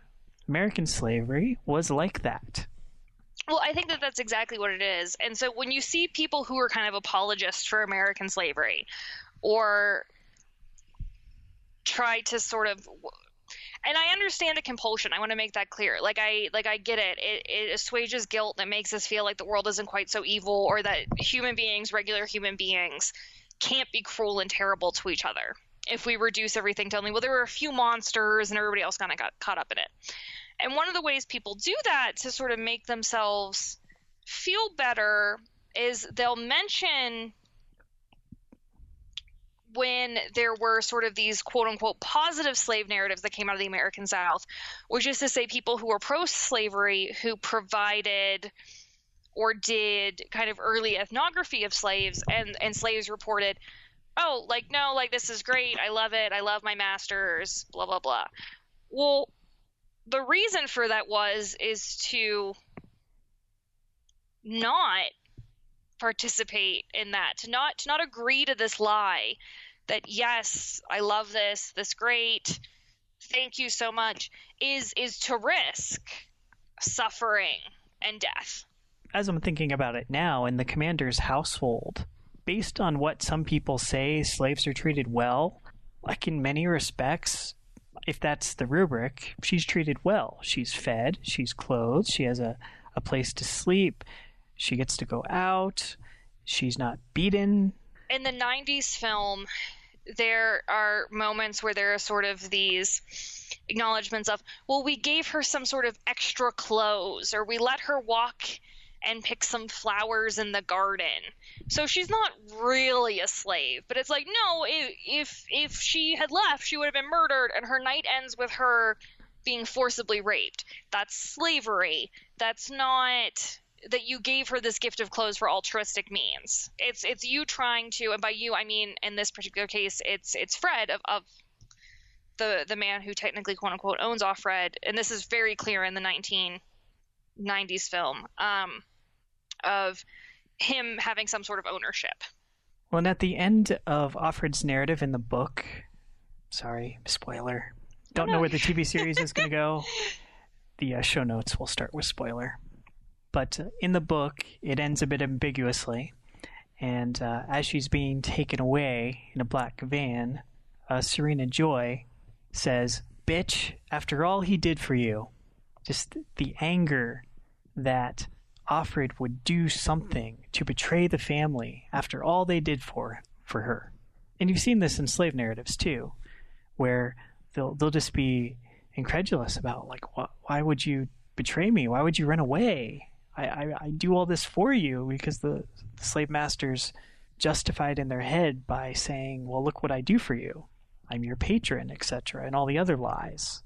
[0.47, 2.67] American slavery, was like that.
[3.47, 5.15] Well, I think that that's exactly what it is.
[5.23, 8.85] And so when you see people who are kind of apologists for American slavery,
[9.41, 10.05] or
[11.85, 12.87] try to sort of
[13.85, 15.13] and I understand a compulsion.
[15.13, 15.97] I want to make that clear.
[16.01, 17.17] Like I like I get it.
[17.17, 20.65] It it assuages guilt that makes us feel like the world isn't quite so evil
[20.69, 23.13] or that human beings, regular human beings,
[23.59, 25.55] can't be cruel and terrible to each other.
[25.87, 28.97] If we reduce everything to only well there were a few monsters and everybody else
[28.97, 29.89] kind of got caught up in it.
[30.59, 33.77] And one of the ways people do that to sort of make themselves
[34.25, 35.39] feel better
[35.75, 37.33] is they'll mention
[39.73, 43.59] when there were sort of these quote unquote positive slave narratives that came out of
[43.59, 44.45] the American South,
[44.87, 48.51] which is to say people who were pro slavery who provided
[49.35, 53.57] or did kind of early ethnography of slaves and, and slaves reported,
[54.17, 55.77] oh, like, no, like, this is great.
[55.79, 56.33] I love it.
[56.33, 58.25] I love my masters, blah, blah, blah.
[58.89, 59.29] Well,
[60.07, 62.53] the reason for that was, is to
[64.43, 65.05] not
[65.99, 69.33] participate in that to not to not agree to this lie
[69.87, 72.59] that yes i love this this great
[73.31, 74.31] thank you so much
[74.61, 76.01] is is to risk
[76.81, 77.59] suffering
[78.01, 78.63] and death.
[79.13, 82.05] As i'm thinking about it now in the commander's household
[82.45, 85.61] based on what some people say slaves are treated well
[86.03, 87.55] like in many respects
[88.07, 90.39] if that's the rubric she's treated well.
[90.41, 92.57] She's fed she's clothed she has a,
[92.95, 94.03] a place to sleep
[94.59, 95.95] she gets to go out.
[96.43, 97.71] She's not beaten.
[98.09, 99.45] In the 90s film,
[100.17, 103.01] there are moments where there are sort of these
[103.69, 108.01] acknowledgments of, well, we gave her some sort of extra clothes, or we let her
[108.01, 108.43] walk
[109.01, 111.05] and pick some flowers in the garden.
[111.69, 116.65] So she's not really a slave, but it's like, no, if if she had left,
[116.65, 118.97] she would have been murdered, and her night ends with her
[119.45, 120.65] being forcibly raped.
[120.91, 122.11] That's slavery.
[122.37, 123.59] That's not
[123.91, 126.69] that you gave her this gift of clothes for altruistic means.
[126.77, 130.35] It's it's you trying to, and by you I mean in this particular case, it's
[130.35, 131.23] it's Fred of, of
[132.37, 135.93] the the man who technically quote unquote owns Offred, and this is very clear in
[135.93, 138.83] the 1990s film um,
[139.63, 140.03] of
[140.57, 142.23] him having some sort of ownership.
[142.91, 145.65] Well, and at the end of Offred's narrative in the book,
[146.49, 147.73] sorry, spoiler.
[148.15, 148.33] Don't no.
[148.33, 149.83] know where the TV series is going to go.
[150.79, 152.57] The uh, show notes will start with spoiler.
[153.31, 156.13] But in the book, it ends a bit ambiguously.
[156.81, 160.41] And uh, as she's being taken away in a black van,
[160.89, 162.05] uh, Serena Joy
[162.51, 165.27] says, Bitch, after all he did for you.
[165.85, 167.23] Just the anger
[167.75, 168.27] that
[168.69, 173.91] Offred would do something to betray the family after all they did for for her.
[174.39, 176.13] And you've seen this in slave narratives too,
[176.75, 177.15] where
[177.53, 178.57] they'll they'll just be
[178.93, 180.05] incredulous about like
[180.43, 181.87] why would you betray me?
[181.87, 183.09] Why would you run away?
[183.39, 185.63] I, I, I do all this for you because the,
[185.97, 186.93] the slave masters
[187.37, 190.65] justified in their head by saying, Well look what I do for you.
[191.11, 193.63] I'm your patron, etc., and all the other lies.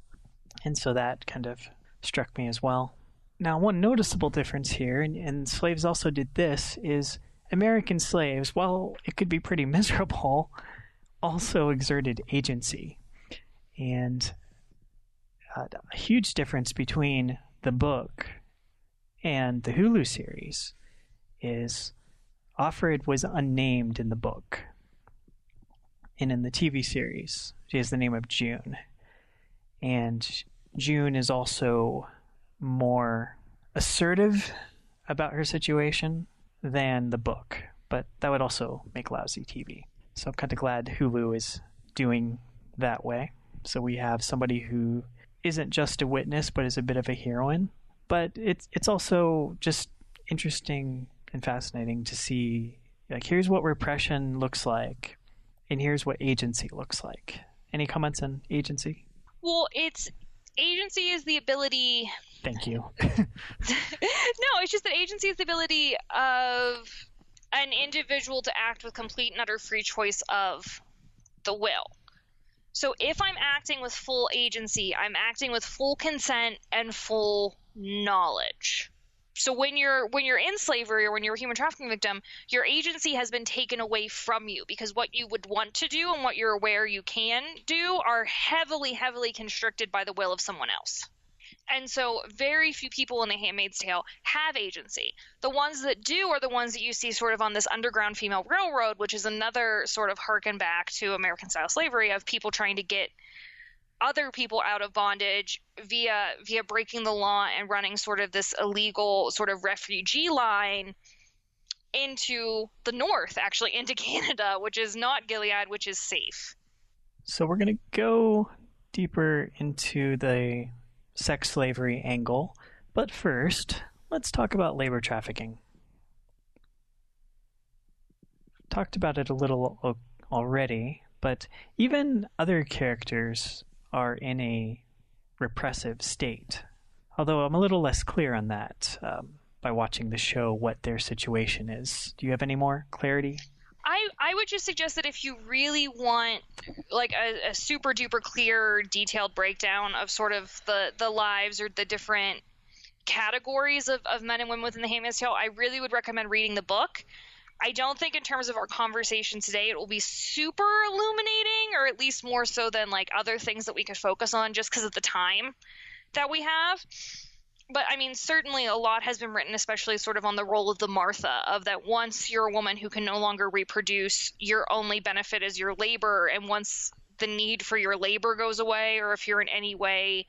[0.64, 1.60] And so that kind of
[2.02, 2.96] struck me as well.
[3.40, 7.20] Now, one noticeable difference here, and, and slaves also did this, is
[7.52, 10.52] American slaves, while it could be pretty miserable,
[11.22, 12.98] also exerted agency.
[13.78, 14.34] And
[15.56, 18.28] uh, a huge difference between the book
[19.24, 20.74] and the Hulu series
[21.42, 21.94] is
[22.60, 24.62] Offred was unnamed in the book
[26.20, 28.78] and in the TV series, she has the name of June.
[29.82, 30.44] And
[30.78, 32.08] June is also
[32.60, 33.38] more
[33.76, 34.52] assertive
[35.10, 36.28] about her situation
[36.62, 37.58] than the book,
[37.90, 39.84] but that would also make lousy TV.
[40.16, 41.60] So I'm kind of glad Hulu is
[41.96, 42.40] doing
[42.78, 43.32] that way.
[43.66, 45.04] So we have somebody who
[45.44, 47.70] isn't just a witness, but is a bit of a heroine.
[48.08, 49.89] But it's it's also just
[50.30, 52.78] interesting and fascinating to see
[53.10, 55.18] like here's what repression looks like
[55.70, 57.39] and here's what agency looks like.
[57.74, 59.06] Any comments on agency?
[59.42, 60.10] Well, it's
[60.58, 62.10] agency is the ability.
[62.44, 62.86] Thank you.
[63.02, 63.18] no,
[64.62, 66.88] it's just that agency is the ability of
[67.54, 70.82] an individual to act with complete and utter free choice of
[71.44, 71.86] the will.
[72.74, 78.92] So if I'm acting with full agency, I'm acting with full consent and full knowledge.
[79.36, 82.64] So when you're when you're in slavery or when you're a human trafficking victim your
[82.66, 86.24] agency has been taken away from you because what you would want to do and
[86.24, 90.70] what you're aware you can do are heavily heavily constricted by the will of someone
[90.70, 91.10] else.
[91.70, 95.16] And so very few people in the handmaid's tale have agency.
[95.42, 98.18] The ones that do are the ones that you see sort of on this underground
[98.18, 102.52] female railroad which is another sort of harken back to american style slavery of people
[102.52, 103.10] trying to get
[104.04, 108.54] other people out of bondage via via breaking the law and running sort of this
[108.60, 110.94] illegal sort of refugee line
[111.94, 116.56] into the north actually into Canada which is not Gilead which is safe.
[117.24, 118.52] So we're going to go
[118.92, 120.68] deeper into the
[121.16, 122.56] sex slavery angle,
[122.94, 125.60] but first, let's talk about labor trafficking.
[128.70, 129.98] Talked about it a little
[130.32, 133.63] already, but even other characters
[133.94, 134.82] are in a
[135.40, 136.64] repressive state.
[137.18, 141.00] Although I'm a little less clear on that um, by watching the show what their
[141.00, 142.14] situation is.
[142.18, 143.40] Do you have any more clarity?
[143.86, 146.42] I, I would just suggest that if you really want
[146.90, 151.70] like a, a super duper clear detailed breakdown of sort of the, the lives or
[151.70, 152.42] the different
[153.06, 156.56] categories of, of men and women within the Handmaid's Tale, I really would recommend reading
[156.56, 157.04] the book
[157.63, 161.88] I don't think in terms of our conversation today it will be super illuminating, or
[161.88, 164.84] at least more so than like other things that we could focus on just because
[164.84, 165.56] of the time
[166.13, 166.86] that we have.
[167.69, 170.69] But I mean, certainly a lot has been written, especially sort of on the role
[170.69, 174.67] of the Martha, of that once you're a woman who can no longer reproduce, your
[174.69, 176.28] only benefit is your labor.
[176.28, 180.28] And once the need for your labor goes away, or if you're in any way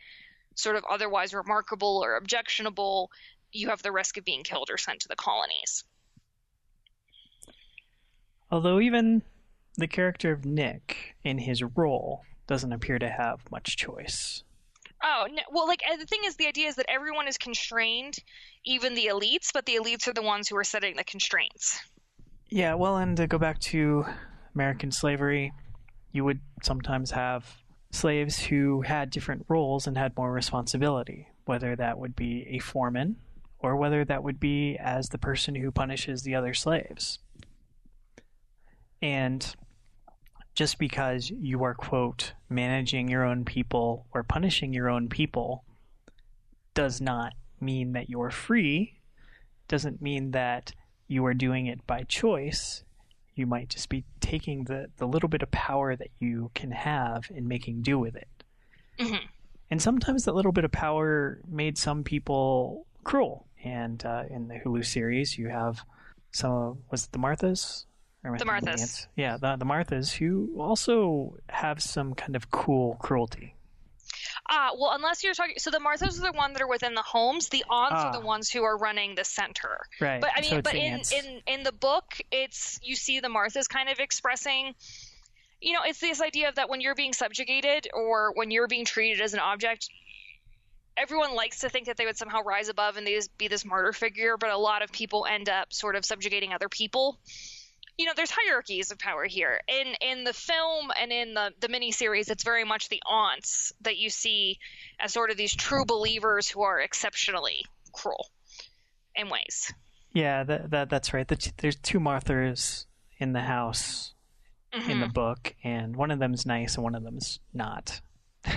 [0.54, 3.10] sort of otherwise remarkable or objectionable,
[3.50, 5.82] you have the risk of being killed or sent to the colonies.
[8.54, 9.24] Although even
[9.78, 14.44] the character of Nick in his role doesn't appear to have much choice.
[15.02, 18.14] Oh, no, well, like uh, the thing is, the idea is that everyone is constrained,
[18.64, 21.80] even the elites, but the elites are the ones who are setting the constraints.
[22.48, 24.04] Yeah, well, and to go back to
[24.54, 25.52] American slavery,
[26.12, 27.56] you would sometimes have
[27.90, 33.16] slaves who had different roles and had more responsibility, whether that would be a foreman
[33.58, 37.18] or whether that would be as the person who punishes the other slaves.
[39.02, 39.54] And
[40.54, 45.64] just because you are, quote, managing your own people or punishing your own people
[46.74, 49.00] does not mean that you're free
[49.68, 50.72] doesn't mean that
[51.08, 52.84] you are doing it by choice.
[53.34, 57.30] You might just be taking the, the little bit of power that you can have
[57.34, 58.28] and making do with it.
[58.98, 59.20] Mhm.
[59.70, 63.46] And sometimes that little bit of power made some people cruel.
[63.64, 65.80] And uh, in the Hulu series, you have
[66.32, 67.86] some, was it the Marthas?
[68.24, 68.80] Or am I The Marthas.
[68.80, 69.06] aunts?
[69.16, 73.54] Yeah, the, the Marthas, who also have some kind of cool cruelty.
[74.48, 77.02] Ah, well, unless you're talking, so the Marthas are the ones that are within the
[77.02, 77.48] homes.
[77.48, 78.08] The aunts Ah.
[78.08, 79.78] are the ones who are running the center.
[80.00, 80.20] Right.
[80.20, 83.68] But I mean, so but in, in in the book, it's you see the Marthas
[83.68, 84.74] kind of expressing,
[85.60, 88.84] you know, it's this idea of that when you're being subjugated or when you're being
[88.84, 89.88] treated as an object,
[90.96, 93.64] everyone likes to think that they would somehow rise above and they just be this
[93.64, 97.18] martyr figure, but a lot of people end up sort of subjugating other people.
[97.96, 99.60] You know, there's hierarchies of power here.
[99.68, 103.96] In in the film and in the the miniseries, it's very much the aunts that
[103.96, 104.58] you see
[104.98, 108.26] as sort of these true believers who are exceptionally cruel
[109.14, 109.72] in ways.
[110.12, 111.26] Yeah, that, that that's right.
[111.26, 112.86] The, t- there's two Marthas
[113.18, 114.12] in the house
[114.72, 115.12] in the Mhm.
[115.14, 118.00] book, and one of them's nice and one of them's not.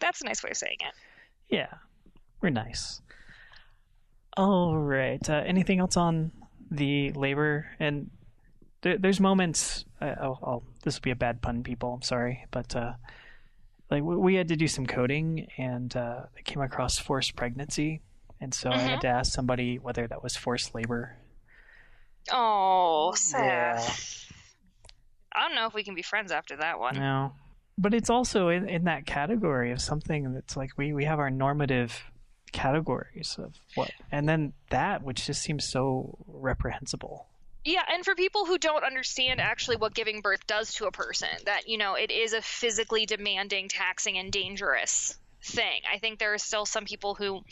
[0.00, 0.94] That's a nice way of saying it.
[1.54, 1.72] Yeah,
[2.40, 3.00] we're nice.
[4.36, 5.28] All right.
[5.28, 6.32] Uh, anything else on
[6.70, 7.66] the labor?
[7.78, 8.10] And
[8.82, 9.84] there, there's moments.
[10.00, 11.94] Uh, oh, oh, this will be a bad pun, people.
[11.94, 12.92] I'm sorry, but uh,
[13.90, 18.00] like we, we had to do some coding, and uh, I came across forced pregnancy,
[18.40, 21.16] and so I had to ask somebody whether that was forced labor.
[22.32, 23.78] Oh, sad.
[23.78, 23.94] Yeah.
[25.32, 26.96] I don't know if we can be friends after that one.
[26.96, 27.32] No,
[27.78, 31.30] but it's also in, in that category of something that's like we, we have our
[31.30, 32.02] normative
[32.52, 37.26] categories of what, and then that which just seems so reprehensible.
[37.64, 41.28] Yeah, and for people who don't understand actually what giving birth does to a person,
[41.44, 45.82] that, you know, it is a physically demanding, taxing, and dangerous thing.
[45.92, 47.42] I think there are still some people who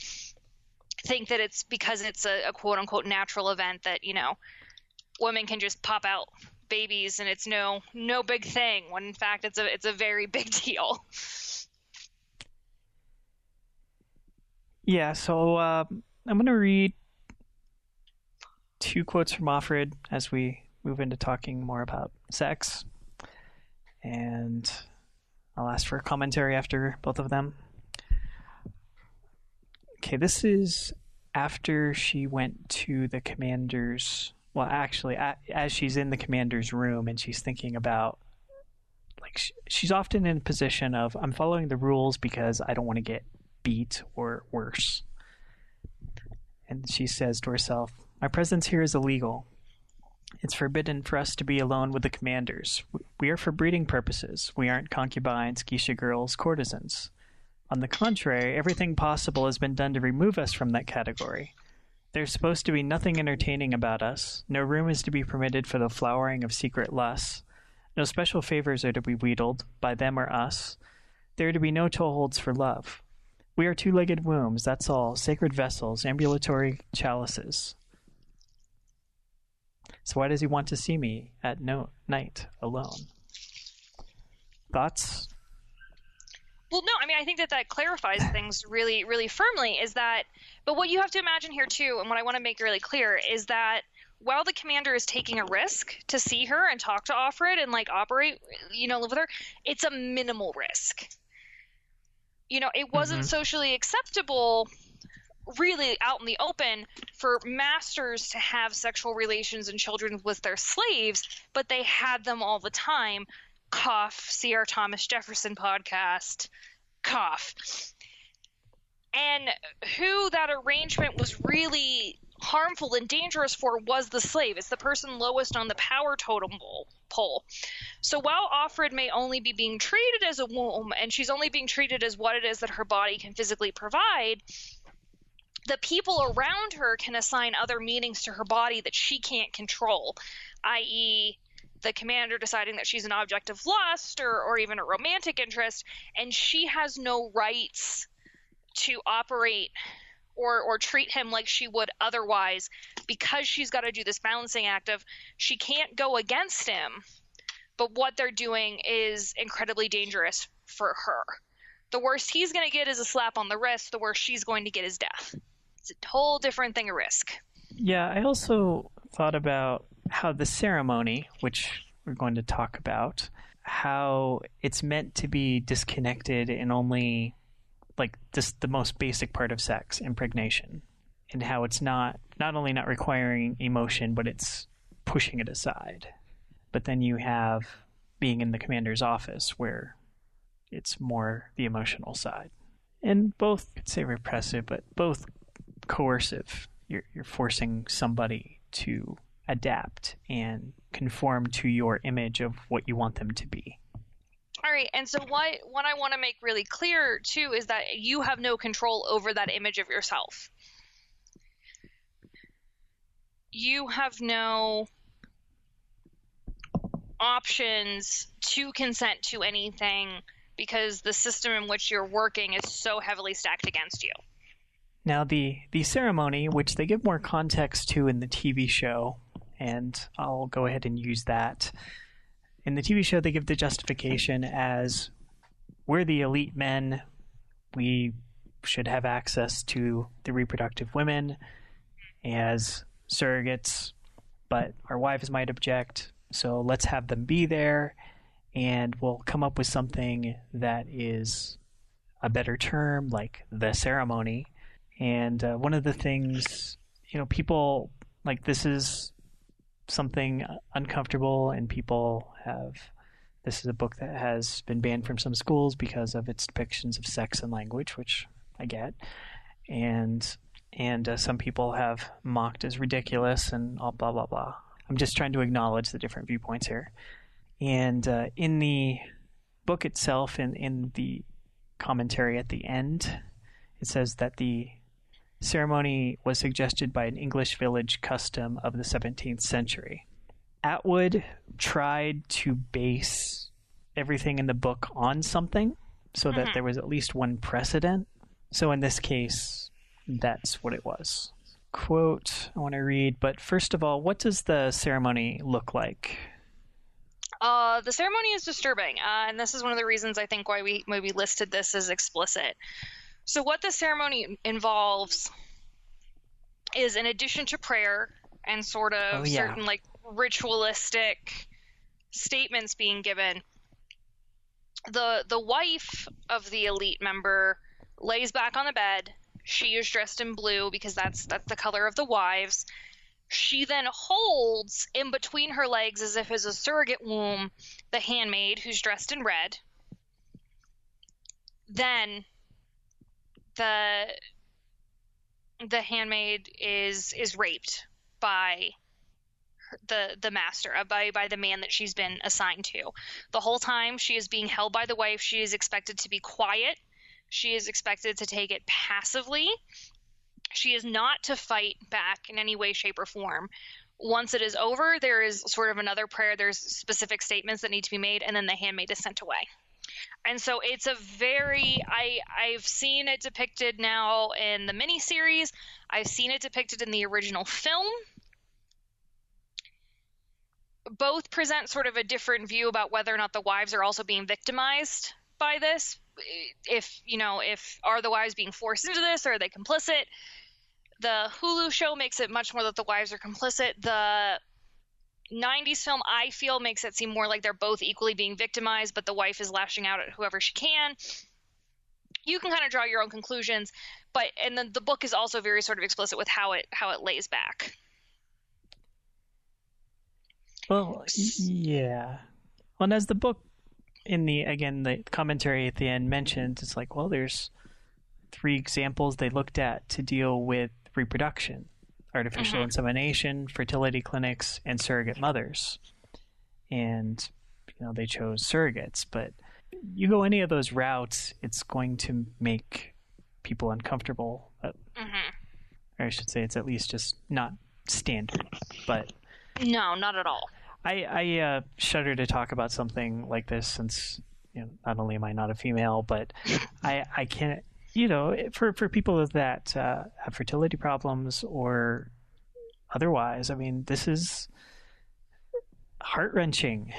[1.07, 4.39] think that it's because it's a, a quote unquote natural event that, you know,
[5.21, 6.29] women can just pop out
[6.69, 10.27] babies and it's no no big thing when in fact it's a it's a very
[10.39, 11.05] big deal.
[14.89, 15.85] Yeah, so uh,
[16.27, 16.95] I'm going to read
[18.79, 22.87] two quotes from Offred as we move into talking more about sex.
[24.03, 24.73] And
[25.59, 27.55] I'll ask for a commentary after both of them.
[29.99, 30.95] Okay, this is
[31.35, 34.33] after she went to the commander's.
[34.55, 35.19] Well, actually,
[35.53, 38.19] as she's in the commander's room and she's thinking about.
[39.21, 42.97] Like, she's often in a position of, I'm following the rules because I don't want
[42.97, 43.23] to get
[43.69, 45.03] beat or worse.
[46.71, 49.45] And she says to herself, My presence here is illegal.
[50.41, 52.83] It's forbidden for us to be alone with the commanders.
[53.21, 54.53] We are for breeding purposes.
[54.57, 57.11] We aren't concubines, geisha girls, courtesans.
[57.71, 61.55] On the contrary, everything possible has been done to remove us from that category.
[62.13, 64.45] There's supposed to be nothing entertaining about us.
[64.49, 67.43] No room is to be permitted for the flowering of secret lusts.
[67.99, 70.79] No special favors are to be wheedled, by them or us.
[71.37, 73.03] There are to be no toeholds for love.
[73.59, 77.75] We are two legged wombs, that's all, sacred vessels, ambulatory chalices.
[80.05, 83.09] So why does he want to see me at no night alone?
[84.73, 85.27] Thoughts?
[86.71, 89.73] Well, no, I mean, I think that that clarifies things really, really firmly.
[89.73, 90.23] Is that,
[90.65, 92.79] but what you have to imagine here too, and what I want to make really
[92.79, 93.81] clear is that
[94.21, 97.73] while the commander is taking a risk to see her and talk to Offred and
[97.73, 98.39] like operate,
[98.71, 99.29] you know, live with her,
[99.65, 101.09] it's a minimal risk.
[102.49, 103.29] You know, it wasn't Mhm.
[103.29, 104.69] socially acceptable,
[105.59, 110.57] really out in the open, for masters to have sexual relations and children with their
[110.57, 111.23] slaves,
[111.53, 113.27] but they had them all the time
[113.71, 116.49] cough see our thomas jefferson podcast
[117.03, 117.55] cough
[119.13, 119.51] and
[119.99, 124.57] who that arrangement was really harmful and dangerous for was the slave.
[124.57, 126.59] It's the person lowest on the power totem
[127.09, 127.45] pole-
[128.01, 131.67] so while offred may only be being treated as a womb and she's only being
[131.67, 134.43] treated as what it is that her body can physically provide
[135.67, 140.15] the people around her can assign other meanings to her body that she can't control
[140.65, 141.39] i.e
[141.83, 145.85] the commander deciding that she's an object of lust or, or even a romantic interest,
[146.17, 148.07] and she has no rights
[148.75, 149.71] to operate
[150.39, 152.71] or, or treat him like she would otherwise
[153.07, 155.05] because she's got to do this balancing act of
[155.37, 157.03] she can't go against him,
[157.77, 161.25] but what they're doing is incredibly dangerous for her.
[161.91, 164.45] The worst he's going to get is a slap on the wrist, the worst she's
[164.45, 165.35] going to get is death.
[165.81, 167.33] It's a whole different thing of risk.
[167.75, 173.29] Yeah, I also thought about how the ceremony, which we're going to talk about,
[173.63, 177.35] how it's meant to be disconnected and only
[177.99, 180.83] like just the most basic part of sex, impregnation.
[181.33, 184.67] and how it's not not only not requiring emotion, but it's
[185.05, 186.09] pushing it aside.
[186.73, 187.67] But then you have
[188.21, 189.97] being in the commander's office where
[190.71, 192.51] it's more the emotional side.
[193.03, 195.27] And both I'd say repressive, but both
[195.87, 196.69] coercive.
[196.89, 199.17] You're you're forcing somebody to
[199.49, 203.79] adapt and conform to your image of what you want them to be.
[204.69, 207.97] All right, and so what what I want to make really clear too is that
[207.97, 210.51] you have no control over that image of yourself.
[213.51, 214.89] You have no
[217.19, 220.09] options to consent to anything
[220.59, 224.13] because the system in which you're working is so heavily stacked against you.
[225.03, 229.17] Now the the ceremony, which they give more context to in the TV show,
[229.59, 231.73] and I'll go ahead and use that.
[232.69, 235.09] In the TV show, they give the justification as
[235.87, 237.01] we're the elite men,
[237.75, 238.13] we
[238.63, 241.39] should have access to the reproductive women
[242.23, 243.95] as surrogates,
[244.51, 247.95] but our wives might object, so let's have them be there
[248.55, 251.57] and we'll come up with something that is
[252.23, 254.45] a better term like the ceremony.
[255.01, 256.77] And uh, one of the things,
[257.09, 257.91] you know, people
[258.27, 259.15] like this is
[259.89, 262.75] something uncomfortable, and people have.
[263.45, 266.99] This is a book that has been banned from some schools because of its depictions
[266.99, 268.27] of sex and language, which
[268.59, 268.95] I get,
[269.69, 270.37] and
[270.73, 274.55] and uh, some people have mocked as ridiculous and all blah blah blah.
[274.89, 276.93] I'm just trying to acknowledge the different viewpoints here,
[277.61, 278.99] and uh, in the
[279.67, 281.23] book itself, in in the
[281.79, 283.21] commentary at the end,
[283.81, 284.69] it says that the
[285.41, 290.07] ceremony was suggested by an English village custom of the 17th century.
[290.65, 291.25] Atwood
[291.57, 293.51] tried to base
[293.97, 295.77] everything in the book on something
[296.15, 296.55] so that Mhm.
[296.55, 298.09] there was at least one precedent.
[298.51, 299.71] So in this case,
[300.07, 301.33] that's what it was.
[301.71, 306.19] Quote I want to read, but first of all, what does the ceremony look like?
[307.41, 310.49] Uh, the ceremony is disturbing, uh, and this is one of the reasons I think
[310.49, 312.57] why we why we listed this as explicit.
[313.29, 315.31] So, what the ceremony involves
[316.75, 318.09] is, in addition to prayer
[318.47, 319.49] and sort of Oh, yeah.
[319.49, 321.47] certain like ritualistic
[322.11, 323.43] statements being given,
[324.91, 327.59] the the wife of the elite member
[328.01, 329.13] lays back on the bed.
[329.45, 332.65] She is dressed in blue because that's that's the color of the wives.
[333.29, 337.51] She then holds in between her legs, as if as a surrogate womb,
[337.91, 339.59] the handmaid who's dressed in red.
[341.69, 342.25] Then
[343.59, 344.07] the
[345.69, 347.85] the handmaid is is raped
[348.21, 348.71] by
[349.89, 352.91] the the master uh, by by the man that she's been assigned to.
[353.33, 356.21] The whole time she is being held by the wife, she is expected to be
[356.21, 356.79] quiet.
[357.29, 359.49] She is expected to take it passively.
[360.53, 363.51] She is not to fight back in any way, shape, or form.
[363.99, 366.37] Once it is over, there is sort of another prayer.
[366.37, 369.49] There's specific statements that need to be made, and then the handmaid is sent away.
[370.25, 375.53] And so it's a very I I've seen it depicted now in the miniseries.
[375.91, 377.87] I've seen it depicted in the original film.
[380.91, 384.05] Both present sort of a different view about whether or not the wives are also
[384.05, 385.99] being victimized by this.
[386.67, 390.05] If you know, if are the wives being forced into this, or are they complicit?
[391.01, 393.75] The Hulu show makes it much more that the wives are complicit.
[393.81, 394.41] The
[395.33, 399.07] 90s film, I feel, makes it seem more like they're both equally being victimized, but
[399.07, 400.95] the wife is lashing out at whoever she can.
[402.25, 403.73] You can kind of draw your own conclusions,
[404.13, 406.91] but and then the book is also very sort of explicit with how it how
[406.91, 407.73] it lays back.
[410.69, 411.05] Well,
[411.39, 412.19] yeah.
[412.79, 413.41] Well, and as the book
[414.05, 417.51] in the again the commentary at the end mentioned, it's like, well, there's
[418.31, 421.67] three examples they looked at to deal with reproduction:
[422.19, 422.65] artificial Mhm.
[422.65, 425.79] insemination, fertility clinics, and surrogate mothers.
[426.71, 427.27] And
[427.79, 429.33] you know they chose surrogates, but
[429.95, 432.95] you go any of those routes, it's going to make
[433.43, 434.51] people uncomfortable.
[434.63, 435.31] Uh, hmm
[435.99, 437.53] Or I should say, it's at least just not
[437.87, 438.47] standard.
[438.87, 439.13] But
[439.65, 440.49] No, not at all.
[440.85, 444.21] I, I uh, shudder to talk about something like this since
[444.53, 446.33] you know not only am I not a female, but
[446.83, 447.63] I I can't
[447.99, 452.11] you know for for people that uh, have fertility problems or
[452.95, 453.51] otherwise.
[453.51, 454.49] I mean, this is
[456.01, 456.93] heart wrenching.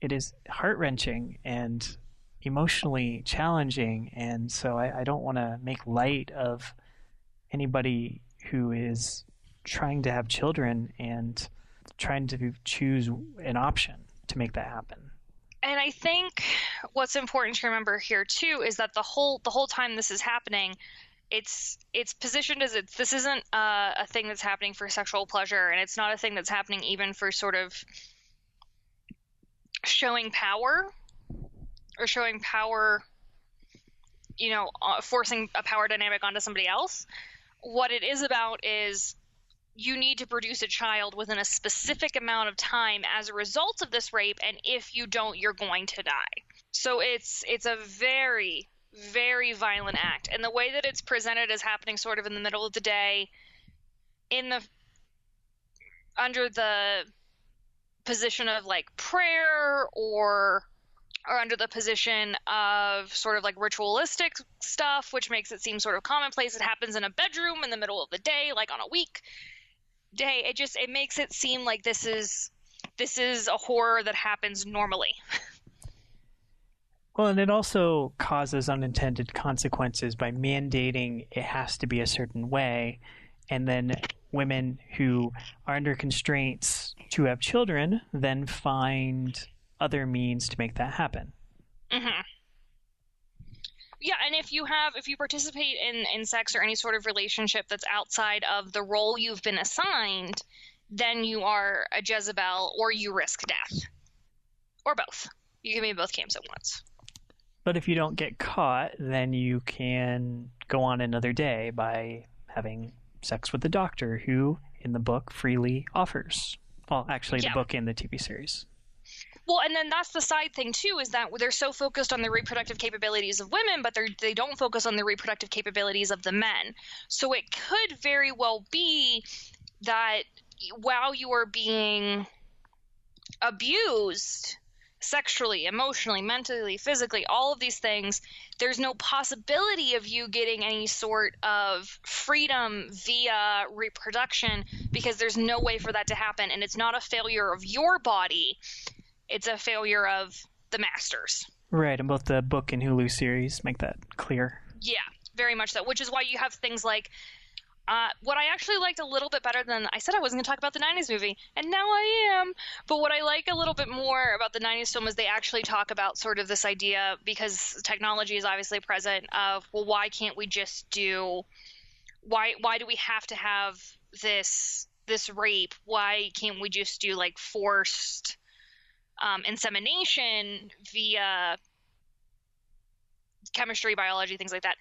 [0.00, 1.96] It is heart wrenching and
[2.42, 6.74] emotionally challenging, and so I, I don't want to make light of
[7.52, 9.24] anybody who is
[9.64, 11.48] trying to have children and
[11.98, 13.08] trying to choose
[13.44, 13.96] an option
[14.28, 15.11] to make that happen.
[15.62, 16.42] And I think
[16.92, 20.20] what's important to remember here too is that the whole the whole time this is
[20.20, 20.74] happening,
[21.30, 25.68] it's it's positioned as it's this isn't uh, a thing that's happening for sexual pleasure,
[25.68, 27.72] and it's not a thing that's happening even for sort of
[29.84, 30.90] showing power
[31.98, 33.02] or showing power
[34.36, 37.06] you know uh, forcing a power dynamic onto somebody else.
[37.60, 39.14] What it is about is
[39.74, 43.80] you need to produce a child within a specific amount of time as a result
[43.82, 46.42] of this rape and if you don't you're going to die.
[46.72, 48.68] So it's it's a very
[49.12, 50.28] very violent act.
[50.30, 52.80] And the way that it's presented as happening sort of in the middle of the
[52.80, 53.30] day
[54.30, 54.60] in the
[56.18, 57.04] under the
[58.04, 60.62] position of like prayer or
[61.28, 65.96] or under the position of sort of like ritualistic stuff, which makes it seem sort
[65.96, 66.56] of commonplace.
[66.56, 69.22] It happens in a bedroom in the middle of the day, like on a week
[70.14, 70.44] day.
[70.46, 72.50] It just it makes it seem like this is
[72.98, 75.14] this is a horror that happens normally.
[77.16, 82.48] Well, and it also causes unintended consequences by mandating it has to be a certain
[82.48, 83.00] way.
[83.50, 83.92] And then
[84.32, 85.30] women who
[85.66, 89.38] are under constraints to have children then find
[89.78, 91.32] other means to make that happen.
[91.92, 92.20] Mm-hmm.
[94.02, 97.06] Yeah, and if you have if you participate in in sex or any sort of
[97.06, 100.42] relationship that's outside of the role you've been assigned,
[100.90, 103.78] then you are a Jezebel or you risk death.
[104.84, 105.28] Or both.
[105.62, 106.82] You can be in both camps at once.
[107.64, 112.92] But if you don't get caught, then you can go on another day by having
[113.22, 116.58] sex with the doctor who in the book freely offers.
[116.90, 117.50] Well, actually Yeah.
[117.50, 118.66] the book and the TV series.
[119.46, 122.30] Well, and then that's the side thing too is that they're so focused on the
[122.30, 126.32] reproductive capabilities of women, but they they don't focus on the reproductive capabilities of the
[126.32, 126.74] men.
[127.08, 129.24] So it could very well be
[129.82, 130.22] that
[130.76, 132.26] while you are being
[133.40, 134.56] abused
[135.00, 138.22] sexually, emotionally, mentally, physically, all of these things,
[138.60, 145.58] there's no possibility of you getting any sort of freedom via reproduction because there's no
[145.58, 148.58] way for that to happen and it's not a failure of your body
[149.28, 150.34] it's a failure of
[150.70, 151.46] the masters.
[151.70, 154.60] Right, and both the book and Hulu series make that clear.
[154.80, 154.96] Yeah,
[155.34, 155.84] very much so.
[155.84, 157.10] Which is why you have things like
[157.88, 160.44] uh, what I actually liked a little bit better than I said I wasn't going
[160.44, 162.52] to talk about the 90s movie, and now I am.
[162.86, 165.62] But what I like a little bit more about the 90s film is they actually
[165.62, 170.36] talk about sort of this idea because technology is obviously present of well, why can't
[170.36, 171.42] we just do
[172.22, 173.80] why why do we have to have
[174.22, 175.74] this this rape?
[175.84, 178.36] Why can't we just do like forced
[179.22, 181.56] um, insemination via
[183.54, 184.76] chemistry, biology, things like that?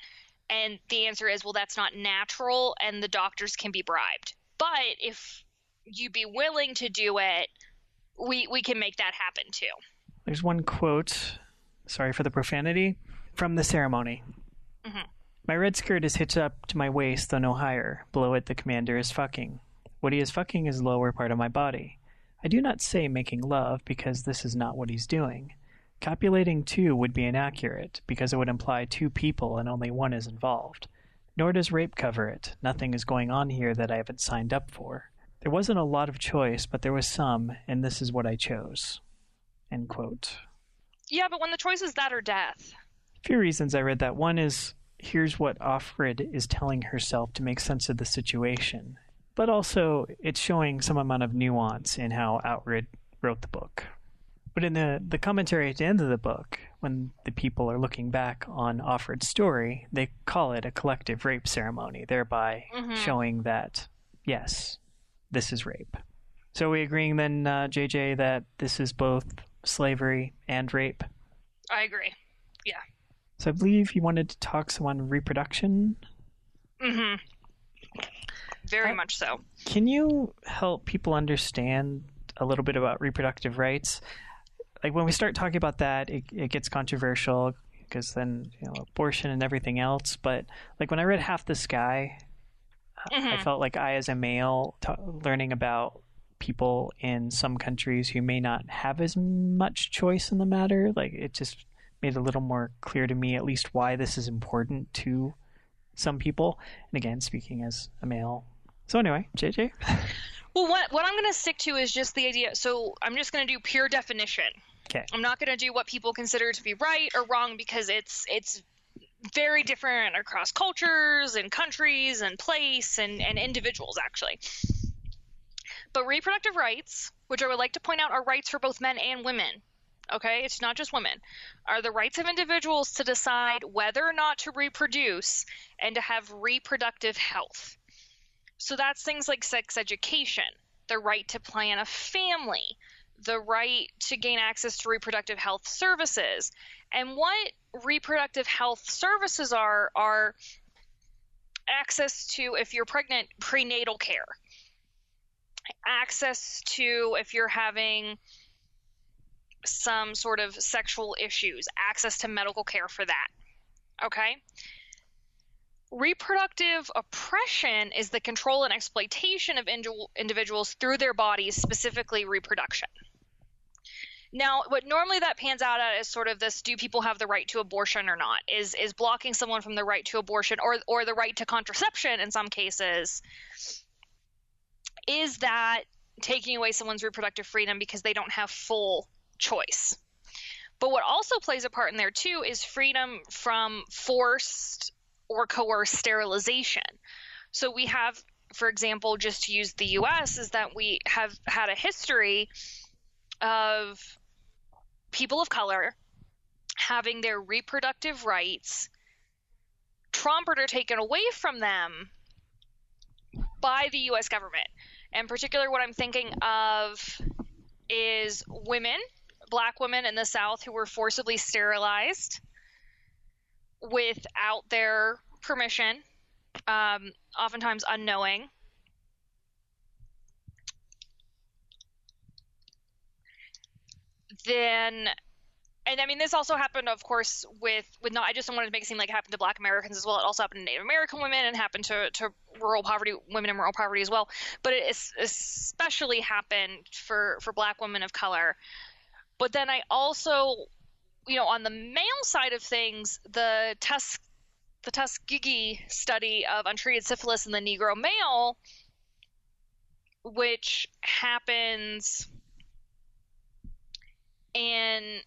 [0.49, 4.33] And the answer is, well, that's not natural, and the doctors can be bribed.
[4.57, 5.43] But if
[5.85, 7.47] you'd be willing to do it,
[8.19, 9.65] we we can make that happen too.
[10.25, 11.39] There's one quote,
[11.87, 12.97] sorry for the profanity,
[13.33, 14.23] from the ceremony.
[14.85, 15.05] Mhm.
[15.47, 18.05] My red skirt is hitched up to my waist, though no higher.
[18.11, 19.59] Below it, the commander is fucking.
[20.01, 21.97] What he is fucking is lower part of my body.
[22.43, 25.53] I do not say making love because this is not what he's doing.
[25.99, 30.25] Copulating two would be inaccurate because it would imply two people and only one is
[30.25, 30.87] involved.
[31.37, 32.55] Nor does rape cover it.
[32.63, 35.11] Nothing is going on here that I haven't signed up for.
[35.41, 38.35] There wasn't a lot of choice, but there was some, and this is what I
[38.35, 38.99] chose.
[39.71, 40.37] End quote.
[41.09, 42.73] Yeah, but when the choice is that or death,
[43.23, 44.15] A few reasons I read that.
[44.15, 48.97] One is here's what Offred is telling herself to make sense of the situation.
[49.35, 52.87] But also, it's showing some amount of nuance in how Outred
[53.21, 53.85] wrote the book.
[54.53, 57.79] But in the, the commentary at the end of the book, when the people are
[57.79, 62.95] looking back on Offred's story, they call it a collective rape ceremony, thereby Mhm.
[62.97, 63.87] showing that,
[64.25, 64.77] yes,
[65.31, 65.95] this is rape.
[66.53, 71.05] So are we agreeing then, uh, JJ, that this is both slavery and rape?
[71.71, 72.13] I agree.
[72.65, 72.81] Yeah.
[73.39, 75.95] So I believe you wanted to talk some on reproduction.
[76.81, 77.15] hmm
[78.71, 79.41] Very I- much so.
[79.65, 82.03] Can you help people understand
[82.37, 84.01] a little bit about reproductive rights?
[84.83, 87.53] Like when we start talking about that, it, it gets controversial
[87.83, 90.15] because then you know abortion and everything else.
[90.15, 90.45] But
[90.79, 92.17] like when I read Half the Sky,
[92.97, 93.43] I- I mm-hmm.
[93.43, 96.01] felt like I, as a male, ta learning about
[96.39, 101.13] people in some countries who may not have as much choice in the matter, like
[101.13, 101.65] it just
[102.01, 105.33] made it a little more clear to me, at least, why this is important to
[105.93, 106.59] some people.
[106.91, 108.45] And again, speaking as a male.
[108.91, 109.71] So anyway, JJ.
[110.53, 112.55] Well, what what I'm going to stick to is just the idea.
[112.55, 114.51] So I'm just going to do pure definition.
[114.89, 115.05] Okay.
[115.13, 118.25] I'm not going to do what people consider to be right or wrong because it's
[118.27, 118.61] it's
[119.33, 124.41] very different across cultures and countries and place and, and individuals actually.
[125.93, 128.97] But reproductive rights, which I would like to point out are rights for both men
[128.97, 129.61] and women,
[130.11, 130.41] okay?
[130.43, 131.17] It's not just women,
[131.65, 135.45] are the rights of individuals to decide whether or not to reproduce
[135.79, 137.77] and to have reproductive health.
[138.61, 140.43] So that's things like sex education,
[140.87, 142.77] the right to plan a family,
[143.23, 146.51] the right to gain access to reproductive health services.
[146.93, 147.51] And what
[147.83, 150.35] reproductive health services are are
[151.67, 154.25] access to if you're pregnant prenatal care
[155.85, 158.17] access to if you're having
[159.65, 163.27] some sort of sexual issues, access to medical care for that.
[164.05, 164.35] Okay?
[165.91, 172.87] Reproductive oppression is the control and exploitation of individuals through their bodies, specifically reproduction.
[174.31, 177.27] Now, what normally that pans out at is sort of this: Do people have the
[177.27, 178.39] right to abortion or not?
[178.47, 182.21] Is is blocking someone from the right to abortion or or the right to contraception
[182.21, 183.21] in some cases?
[185.07, 185.83] Is that
[186.21, 189.97] taking away someone's reproductive freedom because they don't have full choice?
[190.79, 194.93] But what also plays a part in there too is freedom from forced
[195.31, 196.83] or coerced sterilization.
[197.51, 198.21] So we have,
[198.53, 202.49] for example, just to use the US, is that we have had a history
[203.41, 203.99] of
[205.11, 205.95] people of color
[206.77, 208.89] having their reproductive rights
[210.11, 212.09] trumpered or taken away from them
[213.61, 214.67] by the US government.
[215.13, 217.21] In particular, what I'm thinking of
[217.89, 218.99] is women,
[219.49, 222.39] black women in the South who were forcibly sterilized
[223.81, 225.97] without their permission,
[226.67, 228.49] um, oftentimes unknowing.
[234.45, 235.09] then
[235.87, 238.23] and I mean, this also happened, of course, with with not.
[238.23, 240.05] I just don't want to make it seem like it happened to Black Americans as
[240.05, 240.19] well.
[240.19, 242.29] It also happened to Native American women and happened to to
[242.61, 244.29] rural poverty women in rural poverty as well.
[244.61, 248.55] But it especially happened for for Black women of color.
[249.39, 250.55] But then I also,
[251.27, 253.75] you know, on the male side of things, the
[254.83, 258.57] the Tuskegee study of untreated syphilis in the Negro male,
[260.23, 262.27] which happens
[264.53, 265.19] in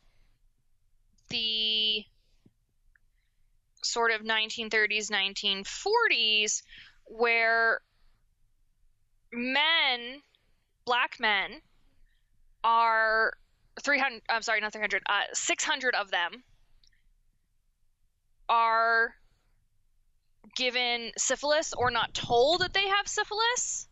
[1.28, 2.04] the
[3.82, 6.62] sort of 1930s, 1940s,
[7.04, 7.80] where
[9.32, 10.20] men,
[10.84, 11.60] black men,
[12.64, 13.34] are
[13.82, 16.42] 300, I'm sorry, not 300, uh, 600 of them
[18.48, 19.14] are
[20.56, 23.88] given syphilis or not told that they have syphilis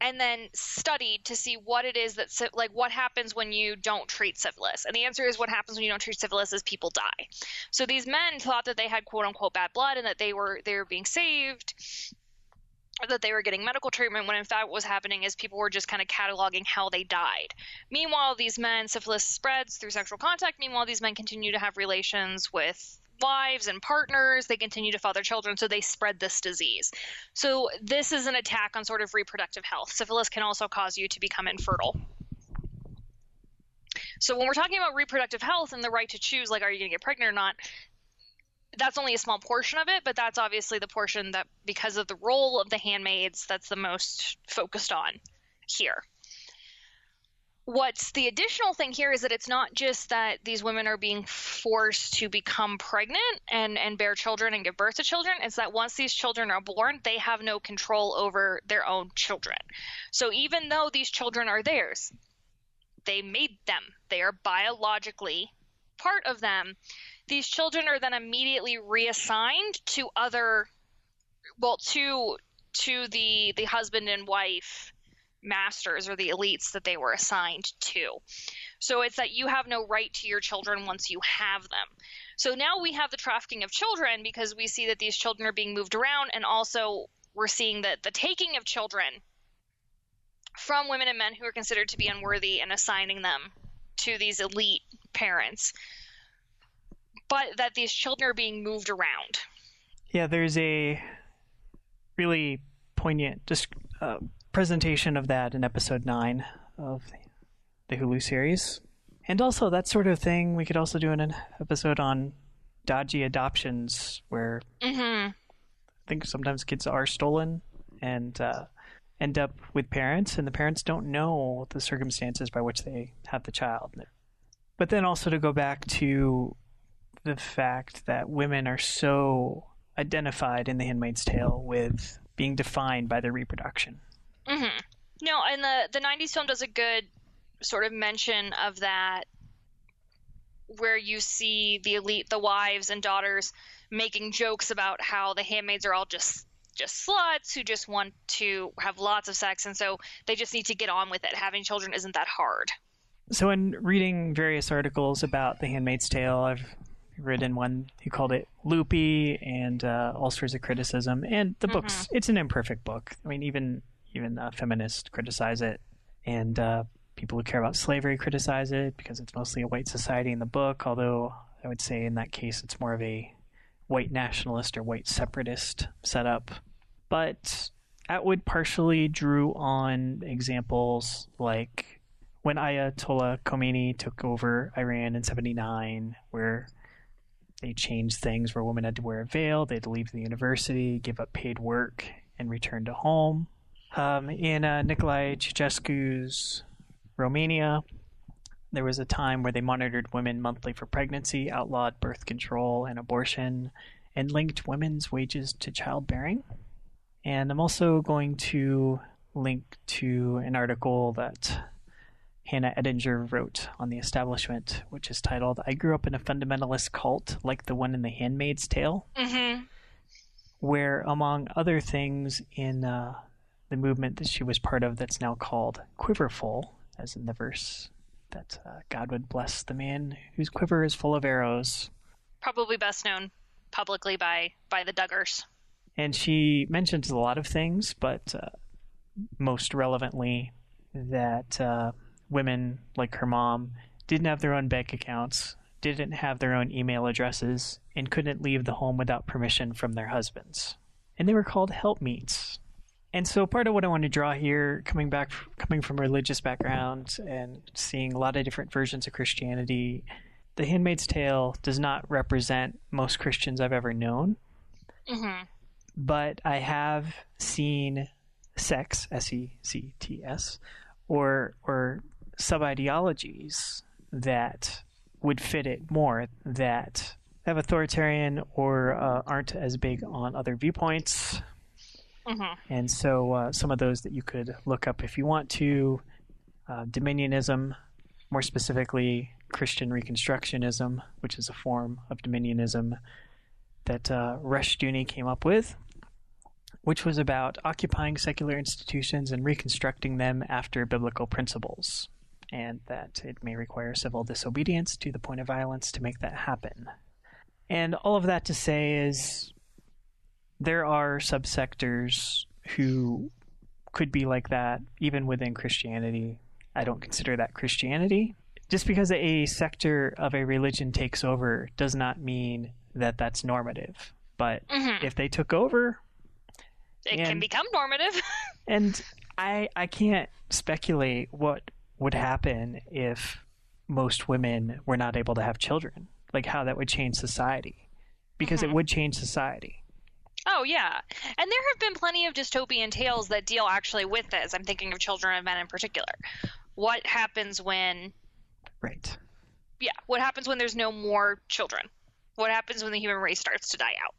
[0.00, 4.08] and then studied to see what it is that like what happens when you don't
[4.08, 4.84] treat syphilis.
[4.84, 7.28] And the answer is what happens when you don't treat syphilis is people die.
[7.70, 10.60] So these men thought that they had quote unquote bad blood and that they were
[10.64, 11.74] they were being saved
[13.08, 15.70] that they were getting medical treatment when in fact what was happening is people were
[15.70, 17.48] just kind of cataloging how they died
[17.90, 22.52] meanwhile these men syphilis spreads through sexual contact meanwhile these men continue to have relations
[22.52, 24.46] with wives and partners.
[24.46, 26.90] They continue to father children, so they spread this disease.
[27.32, 29.90] So, this is an attack on sort of reproductive health.
[29.92, 31.96] Syphilis can also cause you to become infertile.
[34.20, 36.78] So, when we're talking about reproductive health and the right to choose, like, are you
[36.78, 37.56] going to get pregnant or not?
[38.78, 42.06] That's only a small portion of it, but that's obviously the portion that, because of
[42.06, 45.12] the role of the handmaids, that's the most focused on
[45.66, 46.02] here.
[47.66, 51.24] What's the additional thing here is that it's not just that these women are being
[51.24, 55.72] forced to become pregnant and and bear children and give birth to children it's that
[55.72, 59.56] once these children are born they have no control over their own children.
[60.10, 62.12] So even though these children are theirs
[63.06, 63.82] they made them.
[64.08, 65.50] They are biologically
[65.98, 66.76] part of them
[67.26, 70.66] these children are then immediately reassigned to other
[71.58, 72.36] well to
[72.72, 74.92] to the the husband and wife
[75.44, 78.16] masters or the elites that they were assigned to.
[78.78, 81.86] So it's that you have no right to your children once you have them.
[82.36, 85.52] So now we have the trafficking of children because we see that these children are
[85.52, 89.06] being moved around, and also we're seeing that the taking of children
[90.56, 93.52] from women and men who are considered to be unworthy and assigning them
[93.96, 95.72] to these elite parents,
[97.28, 99.38] but that these children are being moved around.
[100.12, 101.02] Yeah, there's a
[102.16, 102.60] really
[102.96, 103.68] poignant just
[104.00, 104.18] uh,
[104.52, 106.44] presentation of that in episode 9
[106.78, 107.02] of
[107.88, 108.80] the Hulu series.
[109.26, 112.34] And also, that sort of thing we could also do in an episode on
[112.84, 115.30] dodgy adoptions, where mm-hmm.
[115.30, 117.62] I think sometimes kids are stolen
[118.02, 118.64] and uh,
[119.20, 123.44] end up with parents, and the parents don't know the circumstances by which they have
[123.44, 123.94] the child.
[124.76, 126.54] But then also to go back to
[127.24, 129.64] the fact that women are so
[129.98, 134.00] identified in The Handmaid's Tale with being defined by their reproduction.
[134.46, 134.78] Mm-hmm.
[135.22, 137.04] No, and the the '90s film does a good
[137.62, 139.24] sort of mention of that
[140.78, 143.52] where you see the elite, the wives and daughters
[143.90, 148.72] making jokes about how the handmaids are all just just sluts who just want to
[148.80, 149.96] have lots of sex and so
[150.26, 151.32] they just need to get on with it.
[151.34, 152.70] Having children isn't that hard.
[153.30, 156.74] So, in reading various articles about The Handmaid's Tale, I've
[157.18, 161.24] written one he called it loopy and uh, all sorts of criticism.
[161.28, 161.74] And the mm-hmm.
[161.74, 163.14] book's it's an imperfect book.
[163.24, 163.82] I mean, even
[164.14, 165.80] even uh, feminists criticize it,
[166.24, 166.84] and uh,
[167.16, 170.46] people who care about slavery criticize it because it's mostly a white society in the
[170.46, 170.86] book.
[170.86, 171.34] Although
[171.64, 173.32] I would say in that case, it's more of a
[173.86, 176.50] white nationalist or white separatist setup.
[177.08, 177.70] But
[178.08, 182.00] Atwood partially drew on examples like
[182.42, 186.68] when Ayatollah Khomeini took over Iran in 79, where
[187.62, 190.20] they changed things where women had to wear a veil, they had to leave the
[190.20, 192.04] university, give up paid work,
[192.38, 193.46] and return to home.
[193.96, 196.64] Um, in uh, Nicolae Ceausescu's
[197.16, 197.82] Romania,
[198.72, 202.98] there was a time where they monitored women monthly for pregnancy, outlawed birth control and
[202.98, 203.70] abortion,
[204.16, 206.42] and linked women's wages to childbearing.
[207.24, 209.00] And I'm also going to
[209.34, 211.58] link to an article that
[212.46, 216.92] Hannah Ettinger wrote on the establishment, which is titled I Grew Up in a Fundamentalist
[216.92, 219.62] Cult Like the One in The Handmaid's Tale, mm-hmm.
[220.60, 223.14] where, among other things, in uh,
[223.70, 227.88] the movement that she was part of that's now called Quiverful, as in the verse
[228.30, 231.90] that uh, God would bless the man whose quiver is full of arrows.
[232.42, 233.30] Probably best known
[233.70, 235.44] publicly by, by the Duggars.
[235.96, 238.50] And she mentions a lot of things, but uh,
[239.38, 240.52] most relevantly,
[240.92, 241.92] that uh,
[242.30, 243.72] women like her mom
[244.06, 248.64] didn't have their own bank accounts, didn't have their own email addresses, and couldn't leave
[248.64, 250.76] the home without permission from their husbands.
[251.18, 252.58] And they were called helpmeets.
[253.12, 256.02] And so part of what I want to draw here, coming back coming from a
[256.02, 260.02] religious background and seeing a lot of different versions of Christianity,
[260.56, 264.36] The Handmaid's Tale does not represent most Christians I've ever known.
[265.08, 265.44] Mm-hmm.
[265.96, 268.08] But I have seen
[268.56, 270.58] sex, S E C T S,
[271.06, 272.02] or or
[272.38, 273.82] sub ideologies
[274.12, 274.82] that
[275.22, 277.16] would fit it more that
[277.46, 281.40] have authoritarian or uh, aren't as big on other viewpoints.
[282.26, 282.72] Mm-hmm.
[282.72, 286.00] And so, uh, some of those that you could look up if you want to
[286.68, 287.74] uh, dominionism,
[288.30, 292.98] more specifically, Christian Reconstructionism, which is a form of dominionism
[293.84, 295.76] that uh, Rushdoony came up with,
[296.82, 302.08] which was about occupying secular institutions and reconstructing them after biblical principles
[302.54, 306.34] and that it may require civil disobedience to the point of violence to make that
[306.34, 306.86] happen.
[307.68, 309.52] And all of that to say is
[310.60, 312.44] there are subsectors
[312.76, 313.32] who
[313.92, 316.38] could be like that even within Christianity.
[316.76, 318.36] I don't consider that Christianity.
[318.68, 324.14] Just because a sector of a religion takes over does not mean that that's normative.
[324.38, 325.04] But mm-hmm.
[325.04, 325.98] if they took over,
[327.04, 328.22] it and, can become normative.
[328.68, 329.00] and
[329.36, 333.38] I I can't speculate what would happen if
[333.88, 336.08] most women were not able to have children.
[336.32, 337.88] Like how that would change society.
[338.38, 338.70] Because mm-hmm.
[338.70, 339.84] it would change society.
[340.46, 341.00] Oh yeah,
[341.38, 344.52] and there have been plenty of dystopian tales that deal actually with this.
[344.52, 346.12] I'm thinking of Children of Men in particular.
[346.74, 348.12] What happens when?
[348.82, 349.16] Right.
[349.80, 351.88] Yeah, what happens when there's no more children?
[352.34, 354.14] What happens when the human race starts to die out?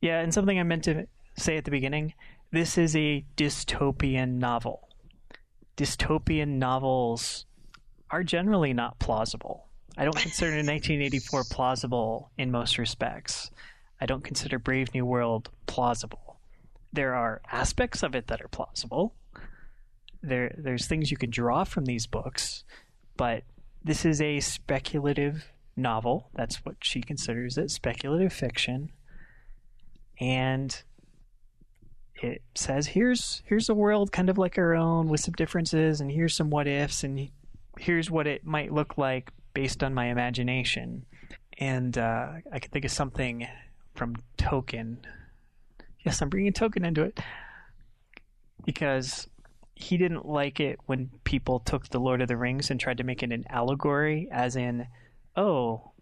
[0.00, 1.08] Yeah, and something I meant to
[1.38, 2.14] say at the beginning,
[2.50, 4.88] this is a dystopian novel.
[5.76, 7.46] Dystopian novels
[8.10, 9.68] are generally not plausible.
[9.96, 13.50] I don't consider 1984 plausible in most respects.
[14.00, 16.38] I don't consider Brave New World plausible.
[16.92, 19.14] There are aspects of it that are plausible.
[20.22, 22.64] There, there's things you can draw from these books,
[23.16, 23.44] but
[23.84, 26.30] this is a speculative novel.
[26.34, 28.90] That's what she considers it speculative fiction.
[30.20, 30.82] And
[32.22, 36.10] it says here's here's a world kind of like our own with some differences and
[36.10, 37.30] here's some what ifs and
[37.78, 41.04] here's what it might look like based on my imagination.
[41.58, 43.46] And uh, i could think of something
[43.94, 44.98] from tolkien.
[46.04, 47.20] Yes i'm bringing tolkien into it.
[48.64, 49.28] Because
[49.74, 53.04] he didn't like it when people took the lord of the rings and tried to
[53.04, 54.88] make it an allegory as in
[55.36, 55.92] oh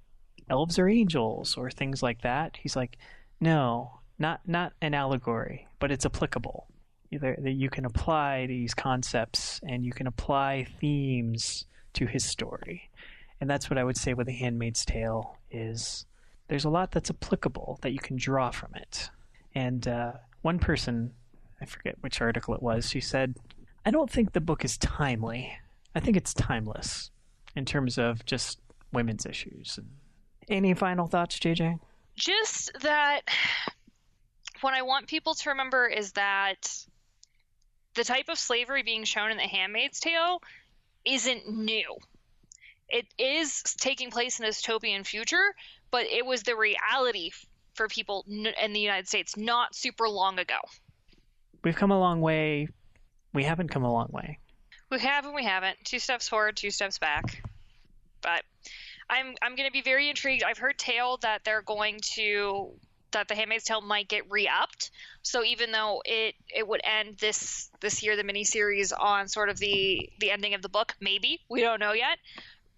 [0.49, 2.57] elves are angels or things like that.
[2.63, 2.97] He's like
[3.39, 6.67] no not not an allegory, but it's applicable.
[7.13, 11.65] Either that you can apply these concepts and you can apply themes
[11.95, 12.91] to his story,
[13.41, 16.07] and that's what I would say with The Handmaid's Tale is.
[16.49, 19.11] There's a lot that's applicable that you can draw from it.
[19.57, 20.13] And uh,
[20.43, 21.13] one person,
[21.61, 23.35] I forget which article it was, she said,
[23.85, 25.53] I don't think the book is timely.
[25.97, 27.11] I think it's timeless
[27.57, 28.61] in terms of just
[28.93, 29.81] women's issues.
[30.49, 31.81] Any final thoughts, JJ?
[32.15, 33.23] Just that
[34.63, 36.87] what I want people to remember is that
[37.95, 40.43] the type of slavery being shown in The Handmaid's Tale
[41.05, 41.97] isn't new.
[42.89, 45.55] It is taking place in a dystopian future,
[45.91, 47.31] but it was the reality
[47.75, 50.59] for people in the United States not super long ago.
[51.65, 52.69] We've come a long way.
[53.35, 54.39] We haven't come a long way.
[54.91, 55.77] We have and we haven't.
[55.85, 57.43] Two steps forward, two steps back.
[58.23, 58.43] But
[59.11, 60.45] I'm I'm going to be very intrigued.
[60.45, 62.71] I've heard tale that they're going to
[63.17, 64.91] that the Handmaid's Tale might get re-upped.
[65.23, 69.59] So even though it it would end this this year, the miniseries on sort of
[69.59, 72.19] the the ending of the book, maybe we don't know yet,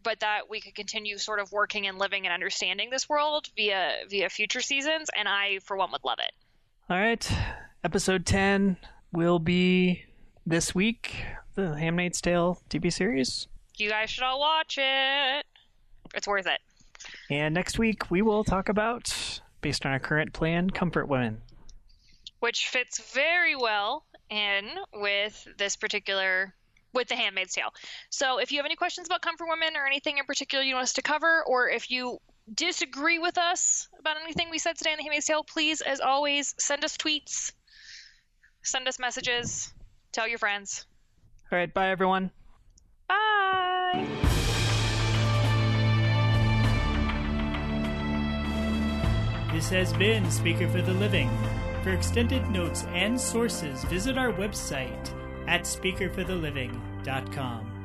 [0.04, 3.96] but that we could continue sort of working and living and understanding this world via
[4.08, 6.30] via future seasons, and I for one would love it.
[6.88, 7.28] All right,
[7.82, 8.76] episode ten
[9.12, 10.04] will be
[10.46, 11.16] this week.
[11.56, 13.48] The Handmaid's Tale TV series.
[13.76, 15.44] You guys should all watch it.
[16.14, 16.60] It's worth it.
[17.28, 21.42] And next week we will talk about based on our current plan, Comfort Women.
[22.40, 26.54] Which fits very well in with this particular
[26.94, 27.72] with the Handmaid's Tale.
[28.10, 30.84] So if you have any questions about Comfort Women or anything in particular you want
[30.84, 32.18] us to cover, or if you
[32.54, 36.54] disagree with us about anything we said today in the Handmaid's Tale, please, as always,
[36.58, 37.52] send us tweets,
[38.62, 39.72] send us messages,
[40.12, 40.86] tell your friends.
[41.50, 42.30] All right, bye everyone.
[43.08, 44.27] Bye.
[49.58, 51.28] This has been Speaker for the Living.
[51.82, 55.10] For extended notes and sources, visit our website
[55.48, 57.77] at speakerfortheliving.com.